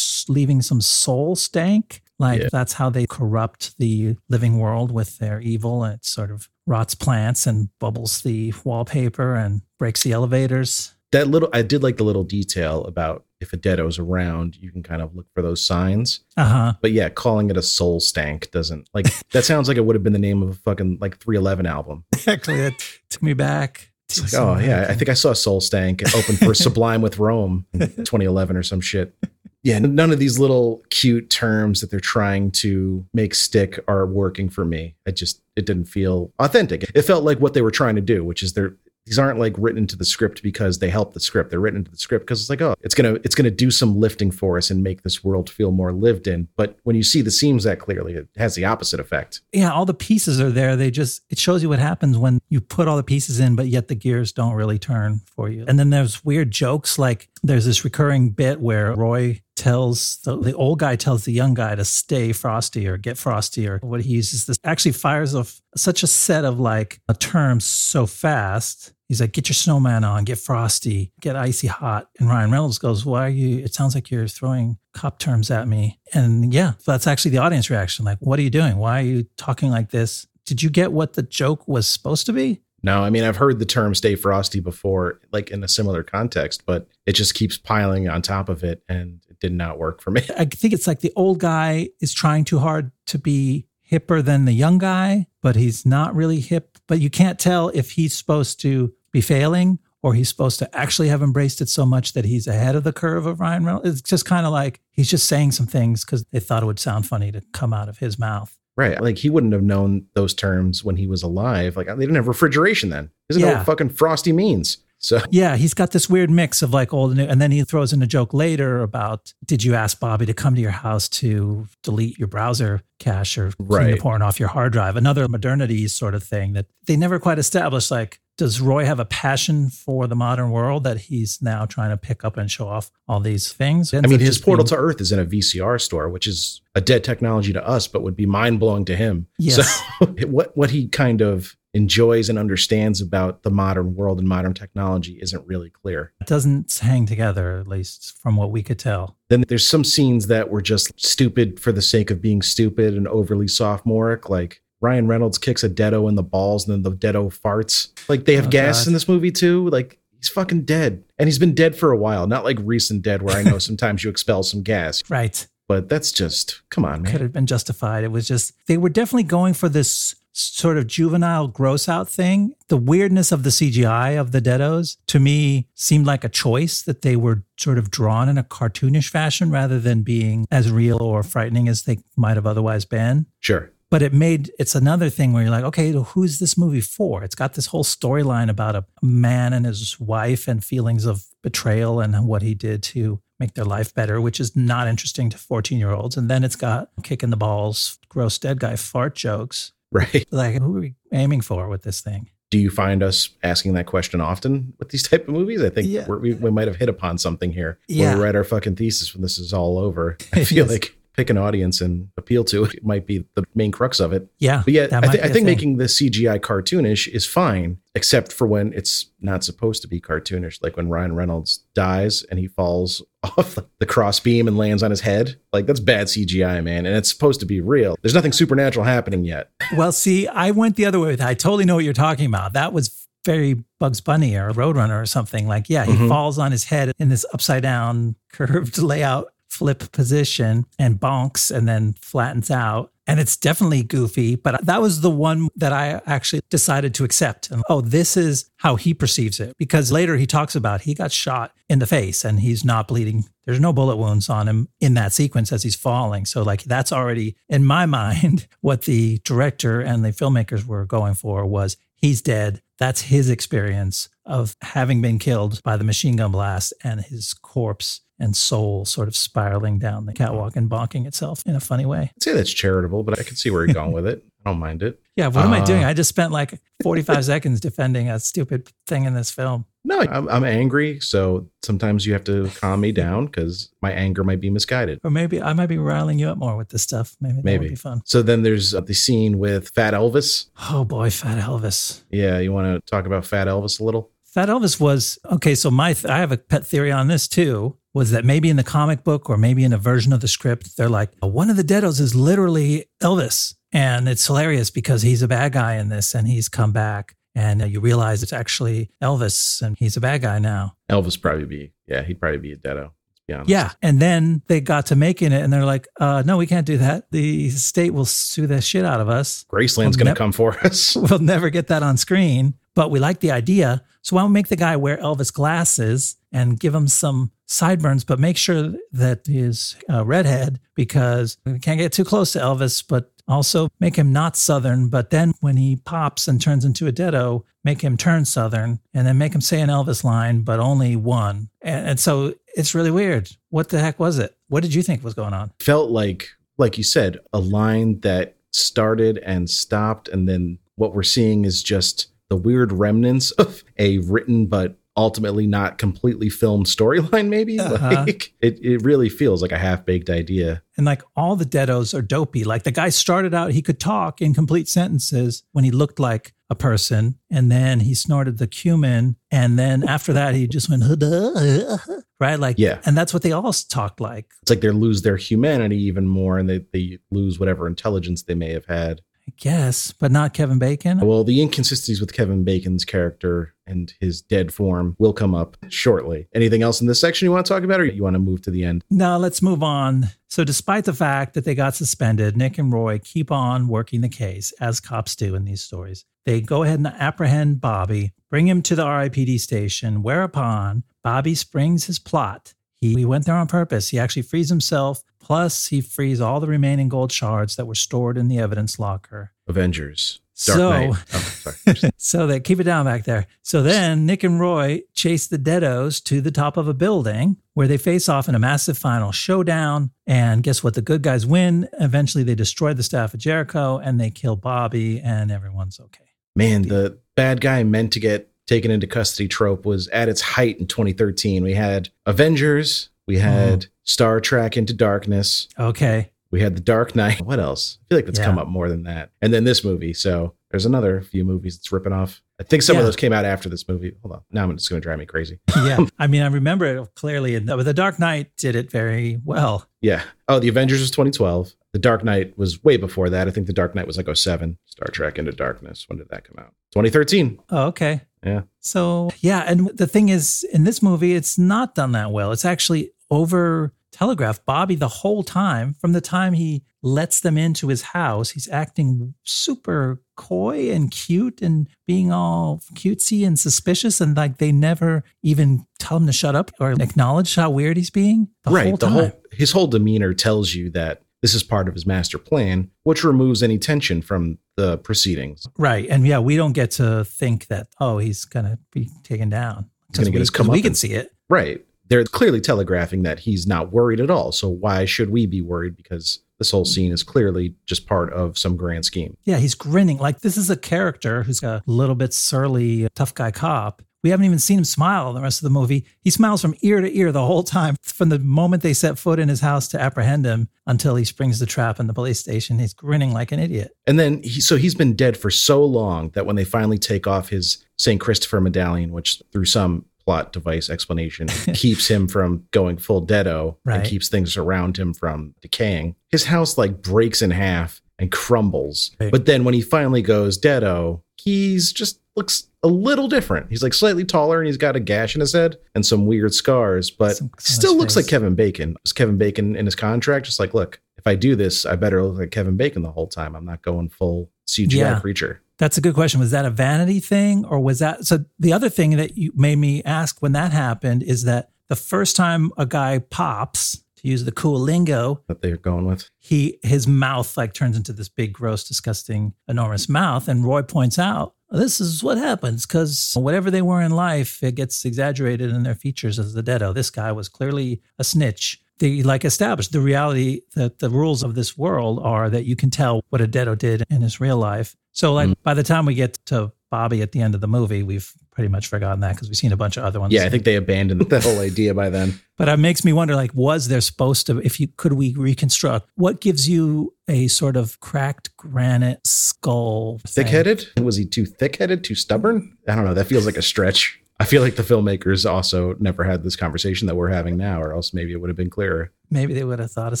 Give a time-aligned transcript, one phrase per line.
[0.28, 2.02] leaving some soul stank.
[2.18, 2.48] Like Yeah.
[2.50, 5.84] that's how they corrupt the living world with their evil.
[5.84, 10.94] And it sort of rots plants and bubbles the wallpaper and breaks the elevators.
[11.12, 14.82] That little, I did like the little detail about if a Deado's around, you can
[14.82, 16.20] kind of look for those signs.
[16.36, 16.72] Uh huh.
[16.82, 19.44] But yeah, calling it a soul stank doesn't like that.
[19.44, 22.04] Sounds like it would have been the name of a fucking like 311 album.
[22.26, 22.72] Actually, that
[23.08, 23.87] took me back.
[24.08, 27.66] It's like, oh yeah, I think I saw Soul Stank open for Sublime with Rome
[27.74, 29.14] in 2011 or some shit.
[29.62, 34.48] Yeah, none of these little cute terms that they're trying to make stick are working
[34.48, 34.94] for me.
[35.04, 36.90] It just it didn't feel authentic.
[36.94, 38.76] It felt like what they were trying to do, which is they're
[39.08, 41.50] these aren't like written into the script because they help the script.
[41.50, 43.96] They're written into the script because it's like, oh, it's gonna it's gonna do some
[43.98, 46.48] lifting for us and make this world feel more lived in.
[46.56, 49.40] But when you see the seams that clearly, it has the opposite effect.
[49.52, 50.76] yeah, all the pieces are there.
[50.76, 53.68] They just it shows you what happens when you put all the pieces in, but
[53.68, 55.64] yet the gears don't really turn for you.
[55.66, 60.54] And then there's weird jokes like there's this recurring bit where Roy tells the, the
[60.54, 64.10] old guy tells the young guy to stay frosty or get frosty or what he
[64.10, 68.92] uses this actually fires off such a set of like uh, terms so fast.
[69.08, 72.08] He's like, get your snowman on, get frosty, get icy hot.
[72.20, 73.58] And Ryan Reynolds goes, Why are you?
[73.64, 75.98] It sounds like you're throwing cop terms at me.
[76.14, 78.04] And yeah, that's actually the audience reaction.
[78.04, 78.76] Like, what are you doing?
[78.76, 80.26] Why are you talking like this?
[80.46, 82.60] Did you get what the joke was supposed to be?
[82.82, 86.64] No, I mean I've heard the term "stay frosty" before, like in a similar context,
[86.64, 90.10] but it just keeps piling on top of it, and it did not work for
[90.10, 90.22] me.
[90.36, 94.44] I think it's like the old guy is trying too hard to be hipper than
[94.44, 96.78] the young guy, but he's not really hip.
[96.86, 101.08] But you can't tell if he's supposed to be failing or he's supposed to actually
[101.08, 103.88] have embraced it so much that he's ahead of the curve of Ryan Reynolds.
[103.88, 106.78] It's just kind of like he's just saying some things because they thought it would
[106.78, 108.56] sound funny to come out of his mouth.
[108.76, 111.76] Right, like he wouldn't have known those terms when he was alive.
[111.76, 113.10] Like they didn't have refrigeration then.
[113.28, 114.78] He doesn't know what fucking frosty means.
[114.98, 117.26] So Yeah, he's got this weird mix of like old and new.
[117.26, 120.54] And then he throws in a joke later about Did you ask Bobby to come
[120.54, 124.72] to your house to delete your browser cache or clean the porn off your hard
[124.72, 124.96] drive?
[124.96, 127.90] Another modernity sort of thing that they never quite established.
[127.90, 131.96] Like, does Roy have a passion for the modern world that he's now trying to
[131.96, 133.92] pick up and show off all these things?
[133.92, 137.02] I mean, his portal to Earth is in a VCR store, which is a dead
[137.02, 139.26] technology to us, but would be mind blowing to him.
[139.38, 139.82] Yes.
[139.98, 144.52] So what what he kind of enjoys and understands about the modern world and modern
[144.52, 146.12] technology isn't really clear.
[146.20, 149.16] It doesn't hang together, at least from what we could tell.
[149.30, 153.08] Then there's some scenes that were just stupid for the sake of being stupid and
[153.08, 154.28] overly sophomoric.
[154.28, 157.88] Like Ryan Reynolds kicks a deado in the balls and then the deado farts.
[158.08, 158.88] Like they have Oh, gas God.
[158.88, 159.68] in this movie too.
[159.70, 161.04] Like he's fucking dead.
[161.18, 162.26] And he's been dead for a while.
[162.26, 165.02] Not like recent dead where I know sometimes you expel some gas.
[165.08, 165.46] Right.
[165.68, 167.12] But that's just come on, man.
[167.12, 168.02] Could have been justified.
[168.02, 172.54] It was just, they were definitely going for this sort of juvenile gross out thing.
[172.68, 177.02] The weirdness of the CGI of the deados to me seemed like a choice that
[177.02, 181.22] they were sort of drawn in a cartoonish fashion rather than being as real or
[181.22, 183.26] frightening as they might have otherwise been.
[183.40, 183.70] Sure.
[183.90, 187.34] but it made it's another thing where you're like okay who's this movie for it's
[187.34, 192.26] got this whole storyline about a man and his wife and feelings of betrayal and
[192.26, 195.90] what he did to make their life better which is not interesting to 14 year
[195.92, 200.26] olds and then it's got kicking the balls gross dead guy fart jokes Right.
[200.30, 203.86] like who are we aiming for with this thing Do you find us asking that
[203.86, 205.62] question often with these type of movies?
[205.62, 206.06] I think Yeah.
[206.06, 207.78] we're, we we might have hit upon something here.
[207.88, 208.10] Yeah.
[208.10, 210.16] When we write our fucking thesis when this is all over.
[210.32, 210.70] I feel Yes.
[210.70, 214.28] like pick an audience and appeal to it might be the main crux of it.
[214.38, 218.46] yeah But yeah, I, th- I think making the CGI cartoonish is fine, except for
[218.46, 220.62] when it's not supposed to be cartoonish.
[220.62, 225.00] Like when Ryan Reynolds dies and he falls off the crossbeam and lands on his
[225.00, 225.34] head.
[225.52, 226.86] Like that's bad CGI, man.
[226.86, 227.96] And it's supposed to be real.
[228.02, 229.50] There's nothing supernatural happening yet.
[229.76, 231.28] well see i went the other way with that.
[231.28, 235.04] i totally know what you're talking about that was very bugs bunny or roadrunner or
[235.06, 236.08] something like yeah he Mhm.
[236.08, 241.66] falls on his head in this upside down curved layout flip position and bonks and
[241.66, 242.92] then flattens out.
[243.08, 247.50] And it's definitely goofy but that was the one that i actually decided to accept.
[247.50, 249.56] And oh this is how he perceives it.
[249.58, 253.24] Because later he talks about he got shot in the face and he's not bleeding.
[253.46, 256.24] There's no bullet wounds on him in that sequence as he's falling.
[256.24, 261.14] So like that's already in my mind what the director and the filmmakers were going
[261.14, 266.30] for was he's dead that's his experience of having been killed by the machine gun
[266.30, 270.58] blast and his corpse and soul sort of spiraling down the catwalk mm-hmm.
[270.60, 272.10] and bonking itself in a funny way.
[272.16, 274.24] I'd say that's charitable, but I can see where you're going with it.
[274.48, 274.98] I don't mind it.
[275.14, 275.84] Yeah, what am I Uh, doing?
[275.84, 279.66] I just spent like 45 seconds defending a stupid thing in this film.
[279.84, 281.00] No, I'm, I'm angry.
[281.00, 285.00] So sometimes you have to calm me down because my anger might be misguided.
[285.04, 287.16] Or maybe I might be riling you up more with this stuff.
[287.20, 287.64] Maybe that Maybe.
[287.66, 288.00] would be fun.
[288.04, 290.46] So then there's uh, the scene with Fat Elvis.
[290.70, 292.02] Oh boy, Fat Elvis.
[292.10, 294.10] Yeah, you want to talk about Fat Elvis a little?
[294.24, 295.54] Fat Elvis was okay.
[295.54, 297.76] So my, th- I have a pet theory on this too.
[297.94, 300.76] Was that maybe in the comic book or maybe in a version of the script,
[300.76, 305.28] they're like one of the Deados is literally Elvis, and it's hilarious because he's a
[305.28, 309.76] bad guy in this, and he's come back, and you realize it's actually Elvis, and
[309.78, 310.74] he's a bad guy now.
[310.90, 312.90] Elvis probably be, yeah, he'd probably be a deado.
[312.90, 313.50] Let's be honest.
[313.50, 316.66] Yeah, and then they got to making it, and they're like, uh, "No, we can't
[316.66, 317.10] do that.
[317.10, 320.58] The state will sue the shit out of us." Graceland's Well, going to come for
[320.64, 320.96] us.
[320.96, 323.82] we'll never get that on screen, but we like the idea.
[324.02, 328.04] So why don't we make the guy wear Elvis glasses and give him some sideburns,
[328.04, 332.82] but make sure that he's a redhead because we can't get too close to Elvis,
[332.86, 334.88] but also make him not Southern.
[334.88, 339.06] But then when he pops and turns into a deado, make him turn Southern and
[339.06, 341.50] then make him say an Elvis line, but only one.
[341.60, 343.30] And, and so it's really weird.
[343.50, 344.36] What the heck was it?
[344.48, 345.52] What did you think was going on?
[345.60, 350.08] Felt like, like you said, a line that started and stopped.
[350.08, 355.46] And then what we're seeing is just the weird remnants of a written but ultimately
[355.46, 357.58] not completely filmed storyline, maybe.
[357.58, 358.04] Uh-huh.
[358.06, 360.62] Like it, it really feels like a half baked idea.
[360.76, 362.44] And like all the deados are dopey.
[362.44, 366.34] Like the guy started out, he could talk in complete sentences when he looked like
[366.50, 367.16] a person.
[367.30, 369.16] And then he snorted the cumin.
[369.30, 370.82] And then after that, he just went,
[372.20, 372.40] right?
[372.40, 372.80] Like, Yeah.
[372.84, 374.26] And that's what they all talked like.
[374.42, 378.34] It's like they lose their humanity even more and they, they lose whatever intelligence they
[378.34, 379.02] may have had.
[379.28, 381.00] I guess, but not Kevin Bacon.
[381.00, 386.28] Well, the inconsistencies with Kevin Bacon's character and his dead form will come up shortly.
[386.34, 388.40] Anything else in this section you want to talk about, or you want to move
[388.42, 388.84] to the end?
[388.88, 390.06] Now let's move on.
[390.28, 394.08] So, despite the fact that they got suspended, Nick and Roy keep on working the
[394.08, 396.06] case as cops do in these stories.
[396.24, 401.84] They go ahead and apprehend Bobby, bring him to the RIPD station, whereupon Bobby springs
[401.84, 402.54] his plot.
[402.80, 403.88] He, he went there on purpose.
[403.88, 408.16] He actually frees himself, plus, he frees all the remaining gold shards that were stored
[408.16, 409.32] in the evidence locker.
[409.46, 410.20] Avengers.
[410.46, 410.96] Dark So-.
[411.14, 411.90] Oh.
[411.96, 413.26] So they keep it down back there.
[413.42, 417.66] So then Nick and Roy chase the Deados to the top of a building where
[417.66, 419.90] they face off in a massive final showdown.
[420.06, 420.74] And guess what?
[420.74, 421.68] The good guys win.
[421.80, 426.04] Eventually, they destroy the staff of Jericho and they kill Bobby, and everyone's okay.
[426.36, 430.58] Man, the bad guy meant to get taken into custody trope was at its height
[430.58, 431.44] in 2013.
[431.44, 433.70] We had Avengers, we had mm-hmm.
[433.84, 436.10] Star Trek Into Darkness, Okay.
[436.32, 437.20] we had The Dark Knight.
[437.20, 437.78] What else?
[437.82, 438.24] I feel like that's Yeah.
[438.24, 439.10] come up more than that.
[439.22, 439.92] And then this movie.
[439.94, 442.22] So there's another few movies that's ripping off.
[442.40, 442.80] I think some Yeah.
[442.80, 443.92] of those came out after this movie.
[444.02, 444.20] Hold on.
[444.30, 445.38] Now I'm just going to drive me crazy.
[445.56, 445.76] Yeah.
[445.76, 447.38] Um, I mean, I remember it clearly.
[447.40, 449.66] But The Dark Knight did it very well.
[449.82, 450.02] Yeah.
[450.28, 451.54] Oh, The Avengers was 2012.
[451.72, 453.28] The Dark Knight was way before that.
[453.28, 454.56] I think The Dark Knight was like 07.
[454.66, 455.84] Star Trek Into Darkness.
[455.88, 456.54] When did that come out?
[456.72, 457.40] 2013.
[457.50, 458.02] Oh, okay.
[458.24, 458.42] Yeah.
[458.60, 459.44] So, yeah.
[459.46, 462.32] And the thing is, in this movie, it's not done that well.
[462.32, 464.44] It's actually over telegraphed.
[464.44, 469.14] Bobby, the whole time, from the time he lets them into his house, he's acting
[469.24, 474.00] super coy and cute and being all cutesy and suspicious.
[474.00, 477.90] And like they never even tell him to shut up or acknowledge how weird he's
[477.90, 478.28] being.
[478.44, 478.66] The right.
[478.66, 482.18] Whole the whole his whole demeanor tells you that this is part of his master
[482.18, 485.46] plan, which removes any tension from the proceedings.
[485.58, 485.86] Right.
[485.88, 489.70] And yeah, we don't get to think that, oh, he's going to be taken down.
[489.88, 491.12] He's gonna get we, his 'cause we can see it.
[491.28, 491.64] Right.
[491.88, 494.32] They're clearly telegraphing that he's not worried at all.
[494.32, 495.76] So why should we be worried?
[495.76, 499.16] Because this whole scene is clearly just part of some grand scheme.
[499.24, 499.96] Yeah, he's grinning.
[499.98, 503.82] Like this is a character who's a little bit surly, tough guy cop.
[504.04, 505.84] We haven't even seen him smile the rest of the movie.
[506.00, 509.18] He smiles from ear to ear the whole time, from the moment they set foot
[509.18, 512.58] in his house to apprehend him until he springs the trap in the police station.
[512.58, 513.72] He's grinning like an idiot.
[513.86, 517.06] And then he, so he's been dead for so long that when they finally take
[517.06, 518.00] off his St.
[518.00, 523.80] Christopher medallion, which through some plot device explanation keeps him from going full deado Right.
[523.80, 528.92] and keeps things around him from decaying, his house like breaks in half and crumbles.
[529.00, 529.10] Right.
[529.10, 533.48] But then when he finally goes deado, he's just looks a little different.
[533.50, 536.34] He's like slightly taller and he's got a gash in his head and some weird
[536.34, 538.06] scars, but Some- still looks like.
[538.08, 538.76] Kevin Bacon.
[538.84, 542.02] Is Kevin Bacon in his contract just like, look, if I do this, I better
[542.02, 543.36] look like Kevin Bacon the whole time.
[543.36, 545.00] I'm not going full CGI Yeah.
[545.00, 545.40] creature.
[545.58, 546.20] That's a good question.
[546.20, 549.56] Was that a vanity thing or was that so the other thing that you made
[549.56, 554.24] me ask when that happened is that the first time a guy pops, to use
[554.24, 556.08] the cool lingo, that they're going with.
[556.18, 560.28] he his mouth like turns into this big gross disgusting enormous mouth.
[560.28, 564.54] And roy points out this is what happens because whatever they were in life it
[564.54, 566.74] gets exaggerated in their features as the deado.
[566.74, 568.60] This guy was clearly a snitch.
[568.78, 572.70] They like established the reality that the rules of this world are that you can
[572.70, 574.76] tell what a deado did in his real life.
[574.92, 575.36] So like mm.
[575.42, 578.48] by the time we get to bobby at the end of the movie we've pretty
[578.48, 580.54] much forgotten that because we've seen a bunch of other ones Yeah, I think they
[580.54, 582.20] abandoned that whole idea by then.
[582.36, 585.90] but it makes me wonder, like, was there supposed to, if you could we reconstruct
[585.96, 589.98] what gives you a sort of cracked granite skull?
[590.06, 590.68] Thick headed?
[590.80, 592.56] Was he too thick headed, too stubborn?
[592.68, 592.94] I don't know.
[592.94, 594.00] That feels like a stretch.
[594.20, 597.72] I feel like the filmmakers also never had this conversation that we're having now, or
[597.72, 598.92] else maybe it would have been clearer.
[599.10, 600.00] Maybe they would have thought of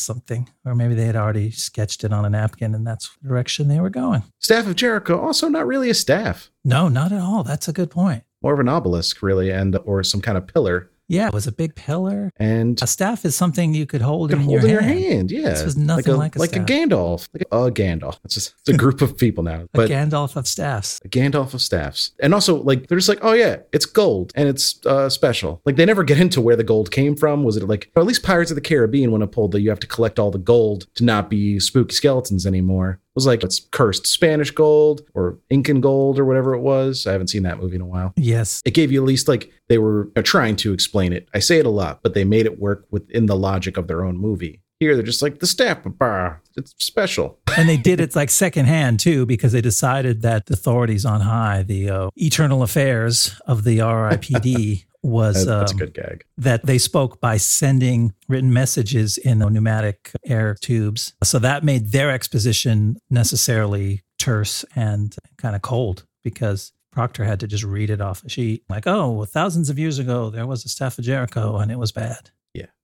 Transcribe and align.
something, 0.00 0.48
or 0.64 0.74
maybe 0.74 0.94
they 0.94 1.04
had 1.04 1.14
already 1.14 1.52
sketched 1.52 2.02
it 2.02 2.12
on 2.12 2.24
a 2.24 2.30
napkin, 2.30 2.74
and 2.74 2.84
that's 2.84 3.16
the 3.22 3.28
direction 3.28 3.68
they 3.68 3.78
were 3.78 3.90
going. 3.90 4.24
Staff 4.40 4.66
of 4.66 4.74
Jericho, 4.74 5.20
also 5.20 5.48
not 5.48 5.68
really 5.68 5.88
a 5.88 5.94
staff, 5.94 6.50
No, 6.64 6.88
not 6.88 7.12
at 7.12 7.20
all. 7.20 7.44
That's 7.44 7.68
a 7.68 7.72
good 7.72 7.90
point. 7.90 8.24
More 8.42 8.54
of 8.54 8.60
an 8.60 8.68
obelisk, 8.68 9.22
really, 9.22 9.50
and 9.50 9.76
or 9.84 10.02
some 10.02 10.20
kind 10.20 10.38
of 10.38 10.46
pillar. 10.46 10.90
Yeah, 11.10 11.28
it 11.28 11.32
was 11.32 11.46
a 11.46 11.52
big 11.52 11.74
pillar. 11.74 12.30
And 12.36 12.78
A 12.82 12.86
staff 12.86 13.24
is 13.24 13.34
something 13.34 13.72
you 13.72 13.86
could 13.86 14.02
hold 14.02 14.30
you 14.30 14.36
can 14.36 14.42
in, 14.42 14.48
hold 14.50 14.62
your, 14.70 14.80
in 14.82 14.88
your 14.88 15.08
hand. 15.10 15.30
Yeah. 15.30 15.48
This 15.48 15.64
was 15.64 15.74
nothing 15.74 16.18
like 16.18 16.36
a 16.36 16.38
like 16.38 16.50
staff. 16.50 16.68
a 16.68 16.70
Gandalf. 16.70 17.28
Like 17.32 17.42
a, 17.50 17.72
Gandalf. 17.72 18.18
It's 18.26 18.34
just 18.34 18.54
it's 18.60 18.68
a 18.68 18.76
group 18.76 19.00
of 19.00 19.16
people 19.16 19.42
now. 19.42 19.62
A 19.62 19.68
But 19.72 19.88
Gandalf 19.88 20.36
of 20.36 20.46
staffs. 20.46 21.00
a 21.02 21.08
Gandalf 21.08 21.54
of 21.54 21.62
staffs. 21.62 22.12
And 22.20 22.34
also, 22.34 22.62
like, 22.62 22.88
they're 22.88 22.98
just 22.98 23.08
like, 23.08 23.20
oh, 23.22 23.32
yeah, 23.32 23.56
it's 23.72 23.86
gold 23.86 24.32
and 24.34 24.50
it's 24.50 24.84
uh, 24.84 25.08
special. 25.08 25.62
Like, 25.64 25.76
they 25.76 25.86
never 25.86 26.04
get 26.04 26.20
into 26.20 26.42
where 26.42 26.56
the 26.56 26.62
gold 26.62 26.90
came 26.90 27.16
from. 27.16 27.42
Was 27.42 27.56
it 27.56 27.66
like, 27.66 27.90
or 27.96 28.02
at 28.02 28.06
least 28.06 28.22
Pirates 28.22 28.50
of 28.50 28.56
the 28.56 28.60
Caribbean, 28.60 29.10
when 29.10 29.22
it 29.22 29.32
pulled 29.32 29.52
that 29.52 29.62
you 29.62 29.70
have 29.70 29.80
to 29.80 29.86
collect 29.86 30.18
all 30.18 30.30
the 30.30 30.36
gold 30.36 30.88
to 30.96 31.04
not 31.04 31.30
be 31.30 31.58
spooky 31.58 31.94
skeletons 31.94 32.44
anymore. 32.44 33.00
Was 33.18 33.26
like, 33.26 33.42
it's 33.42 33.58
cursed 33.72 34.06
Spanish 34.06 34.52
gold 34.52 35.00
or 35.12 35.38
Incan 35.50 35.80
gold 35.80 36.20
or 36.20 36.24
whatever 36.24 36.54
it 36.54 36.60
was. 36.60 37.04
I 37.04 37.10
haven't 37.10 37.28
seen 37.28 37.42
that 37.42 37.58
movie 37.58 37.74
in 37.74 37.80
a 37.80 37.86
while. 37.86 38.12
Yes. 38.16 38.62
It 38.64 38.74
gave 38.74 38.92
you 38.92 39.02
at 39.02 39.06
least 39.06 39.26
like 39.26 39.52
they 39.68 39.78
were 39.78 40.08
uh, 40.14 40.22
trying 40.22 40.54
to 40.56 40.72
explain 40.72 41.12
it. 41.12 41.28
I 41.34 41.40
say 41.40 41.58
it 41.58 41.66
a 41.66 41.70
lot, 41.70 42.00
but 42.02 42.14
they 42.14 42.22
made 42.22 42.46
it 42.46 42.60
work 42.60 42.86
within 42.92 43.26
the 43.26 43.34
logic 43.34 43.76
of 43.76 43.88
their 43.88 44.04
own 44.04 44.16
movie. 44.16 44.60
Here, 44.78 44.94
they're 44.94 45.04
just 45.04 45.20
like, 45.20 45.40
the 45.40 45.46
staff, 45.48 45.78
bah, 45.84 46.36
it's 46.56 46.72
special. 46.78 47.40
and 47.56 47.68
they 47.68 47.76
did 47.76 47.98
it 48.00 48.14
like 48.14 48.30
secondhand 48.30 49.00
too 49.00 49.26
because 49.26 49.50
they 49.50 49.60
decided 49.60 50.22
that 50.22 50.46
the 50.46 50.54
authorities 50.54 51.04
on 51.04 51.22
high 51.22 51.64
the 51.64 51.90
uh, 51.90 52.10
eternal 52.14 52.62
affairs 52.62 53.40
of 53.46 53.64
the 53.64 53.78
ripd 53.78 54.84
was 55.02 55.44
That- 55.44 55.58
that's 55.60 55.72
a 55.72 55.74
um, 55.74 55.78
good 55.78 55.94
gag. 55.94 56.24
that 56.36 56.66
they 56.66 56.78
spoke 56.78 57.20
by 57.20 57.36
sending 57.36 58.14
written 58.28 58.52
messages 58.52 59.16
in 59.16 59.38
pneumatic 59.38 60.12
air 60.24 60.56
tubes. 60.60 61.12
So 61.22 61.38
that 61.38 61.62
made 61.64 61.92
their 61.92 62.10
exposition 62.10 62.98
necessarily 63.10 64.02
terse 64.18 64.64
and 64.74 65.14
kind 65.36 65.54
of 65.54 65.62
cold 65.62 66.04
because 66.24 66.72
proctor 66.90 67.24
had 67.24 67.38
to 67.40 67.46
just 67.46 67.62
read 67.62 67.90
it 67.90 68.00
off. 68.00 68.24
A 68.24 68.28
sheet 68.28 68.64
like 68.68 68.86
oh 68.86 69.12
well, 69.12 69.26
thousands 69.26 69.70
of 69.70 69.78
years 69.78 69.98
ago 70.00 70.30
there 70.30 70.46
was 70.46 70.64
a 70.64 70.68
staff 70.68 70.98
of 70.98 71.04
jericho 71.04 71.56
and 71.58 71.70
it 71.70 71.78
was 71.78 71.92
bad 71.92 72.30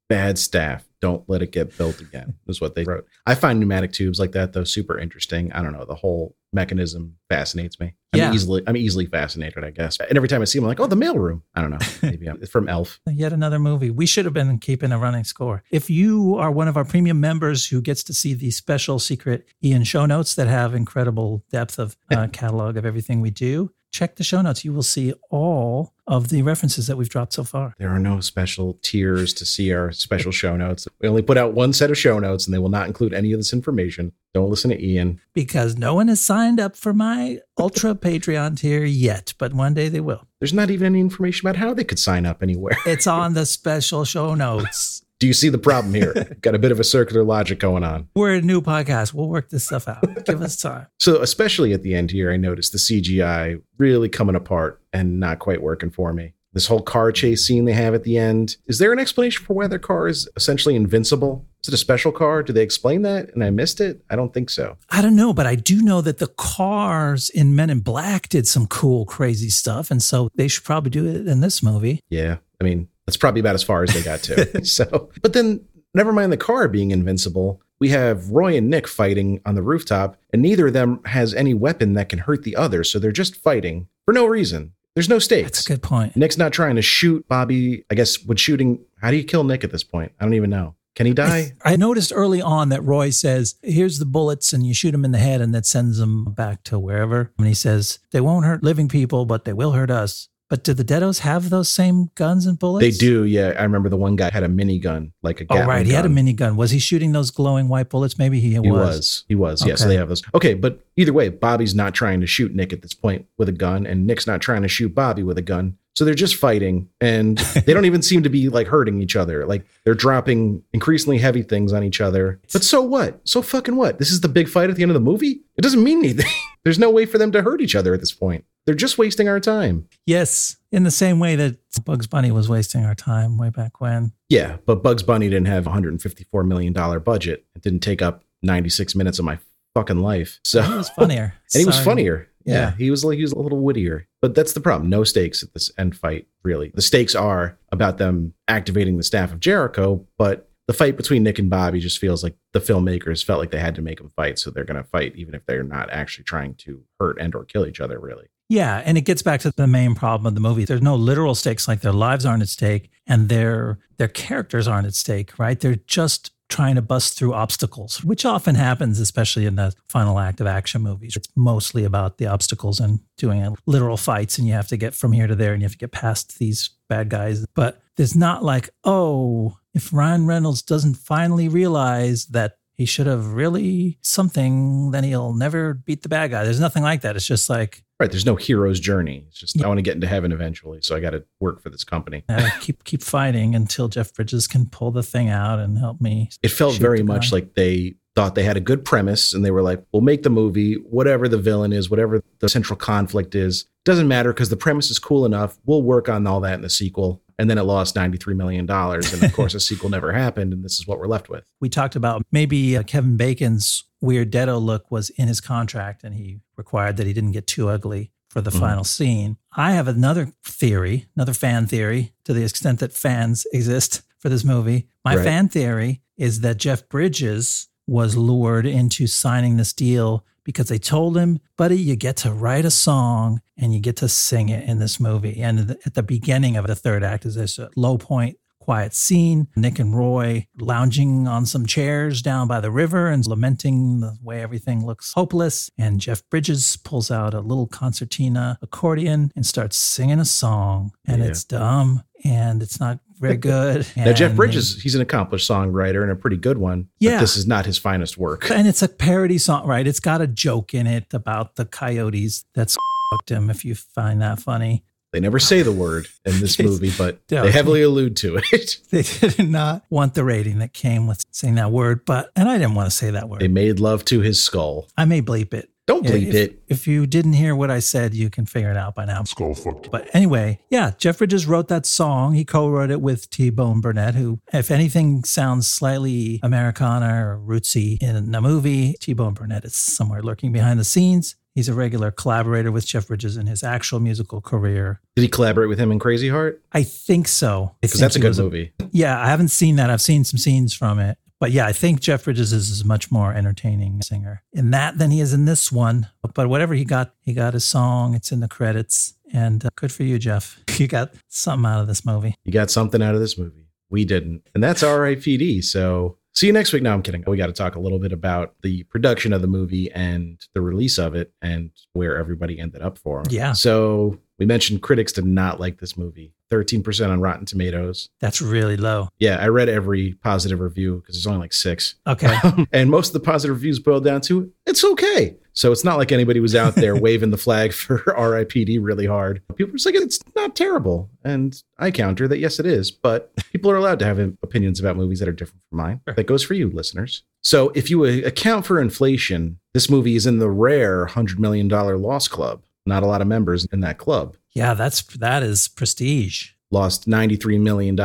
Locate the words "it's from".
12.40-12.68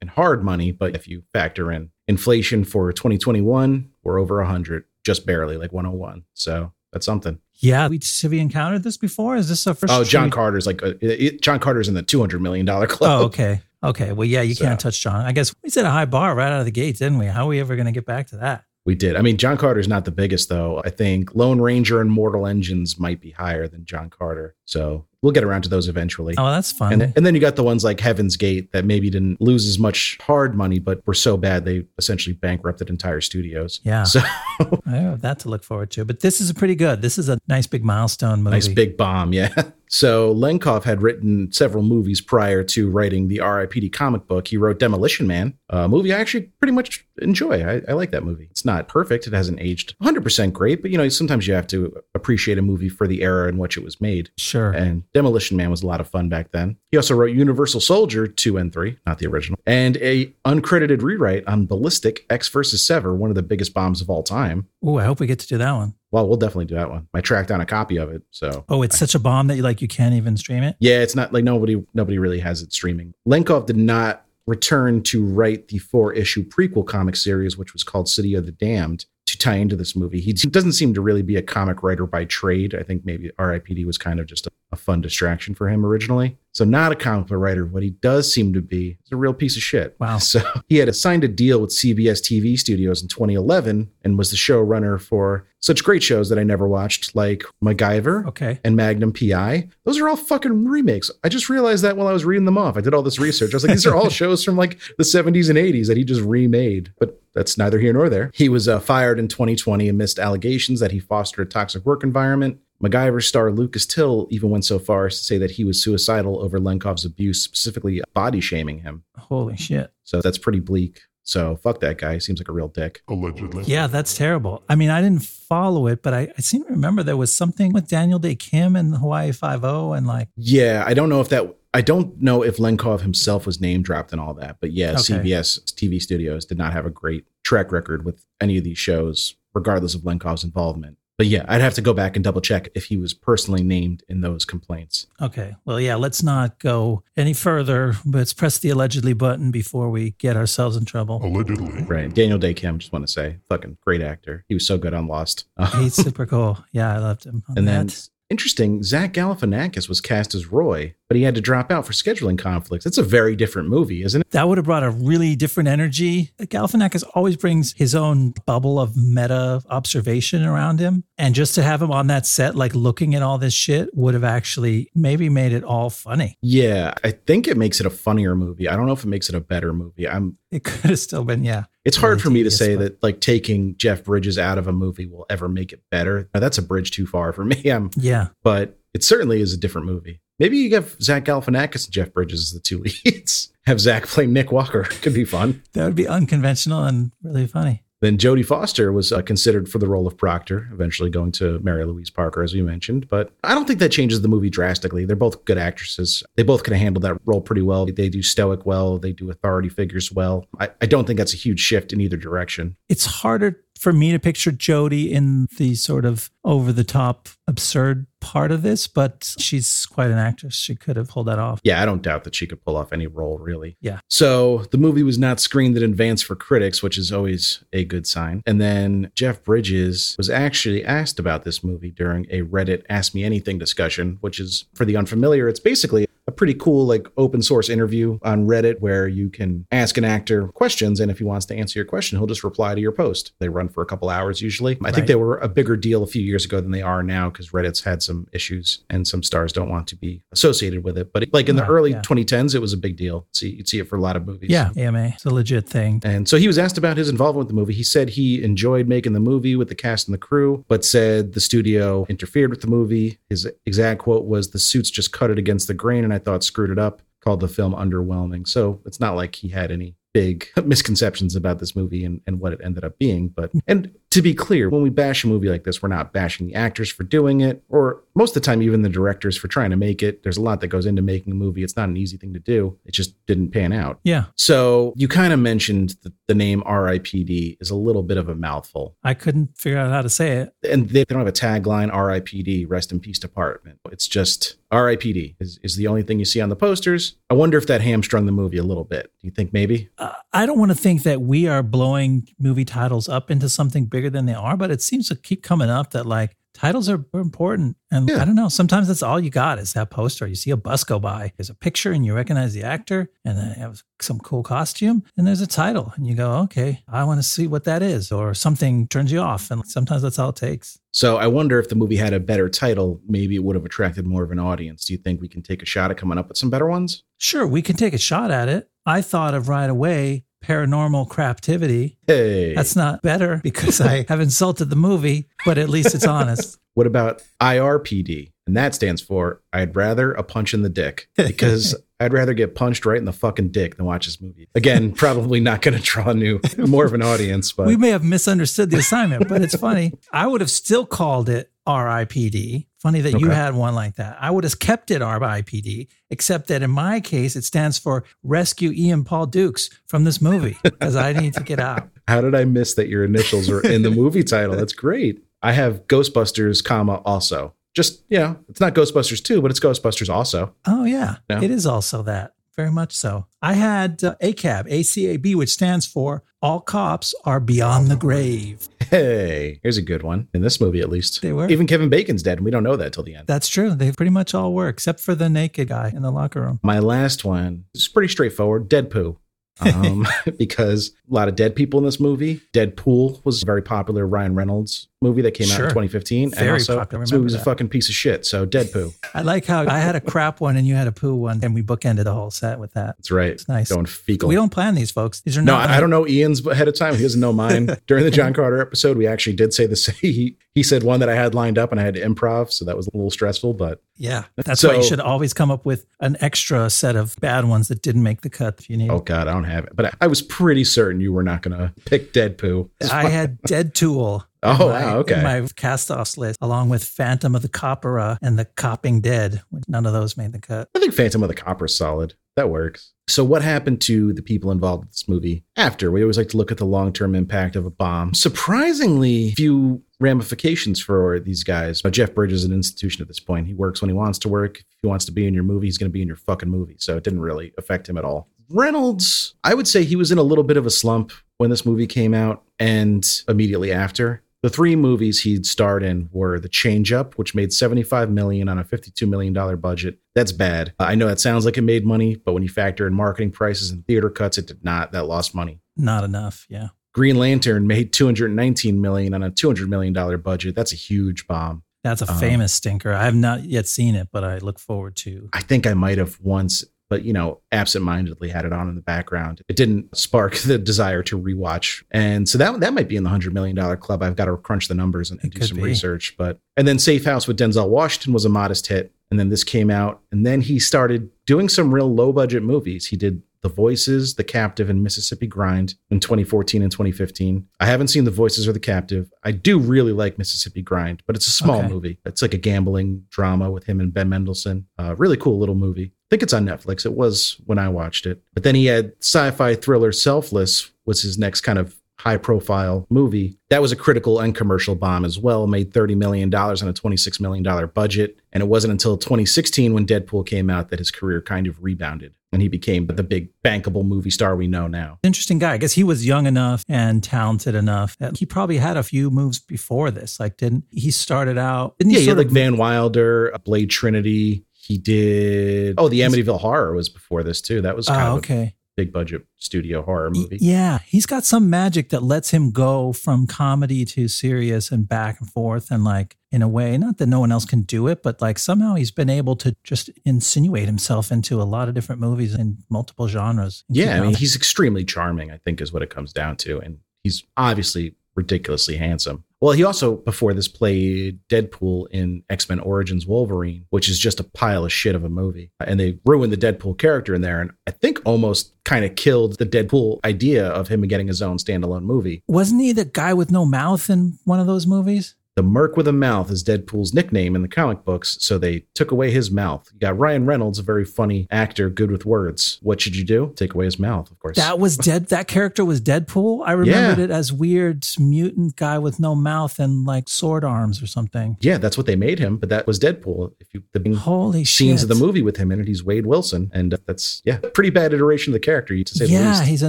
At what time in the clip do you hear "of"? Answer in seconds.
16.60-16.64, 56.02-56.06, 63.30-63.34, 64.02-64.10, 67.96-68.10, 78.34-78.44, 84.20-84.26, 89.56-89.62, 138.56-138.64, 139.94-140.00, 168.78-168.96, 184.58-184.66, 200.06-200.16, 216.04-216.30, 218.50-218.62, 254.16-254.26, 278.30-278.42, 285.32-285.38, 288.16-288.28, 324.24-324.30, 329.34-329.50, 346.84-346.94, 391.28-391.36, 397.88-397.94, 406.68-406.74, 416.96-417.14, 427.34-427.42, 429.86-429.92, 431.22-431.28, 437.54-437.64, 450.56-450.66, 511.58-511.76, 521.48-521.60, 532.26-532.32, 538.10-538.16, 551.68-551.74, 564.64-564.72, 564.94-565.04, 568.84-568.96, 570.46-570.68, 574.40-574.46, 584.10-584.18, 594.90-594.98, 598.32-598.40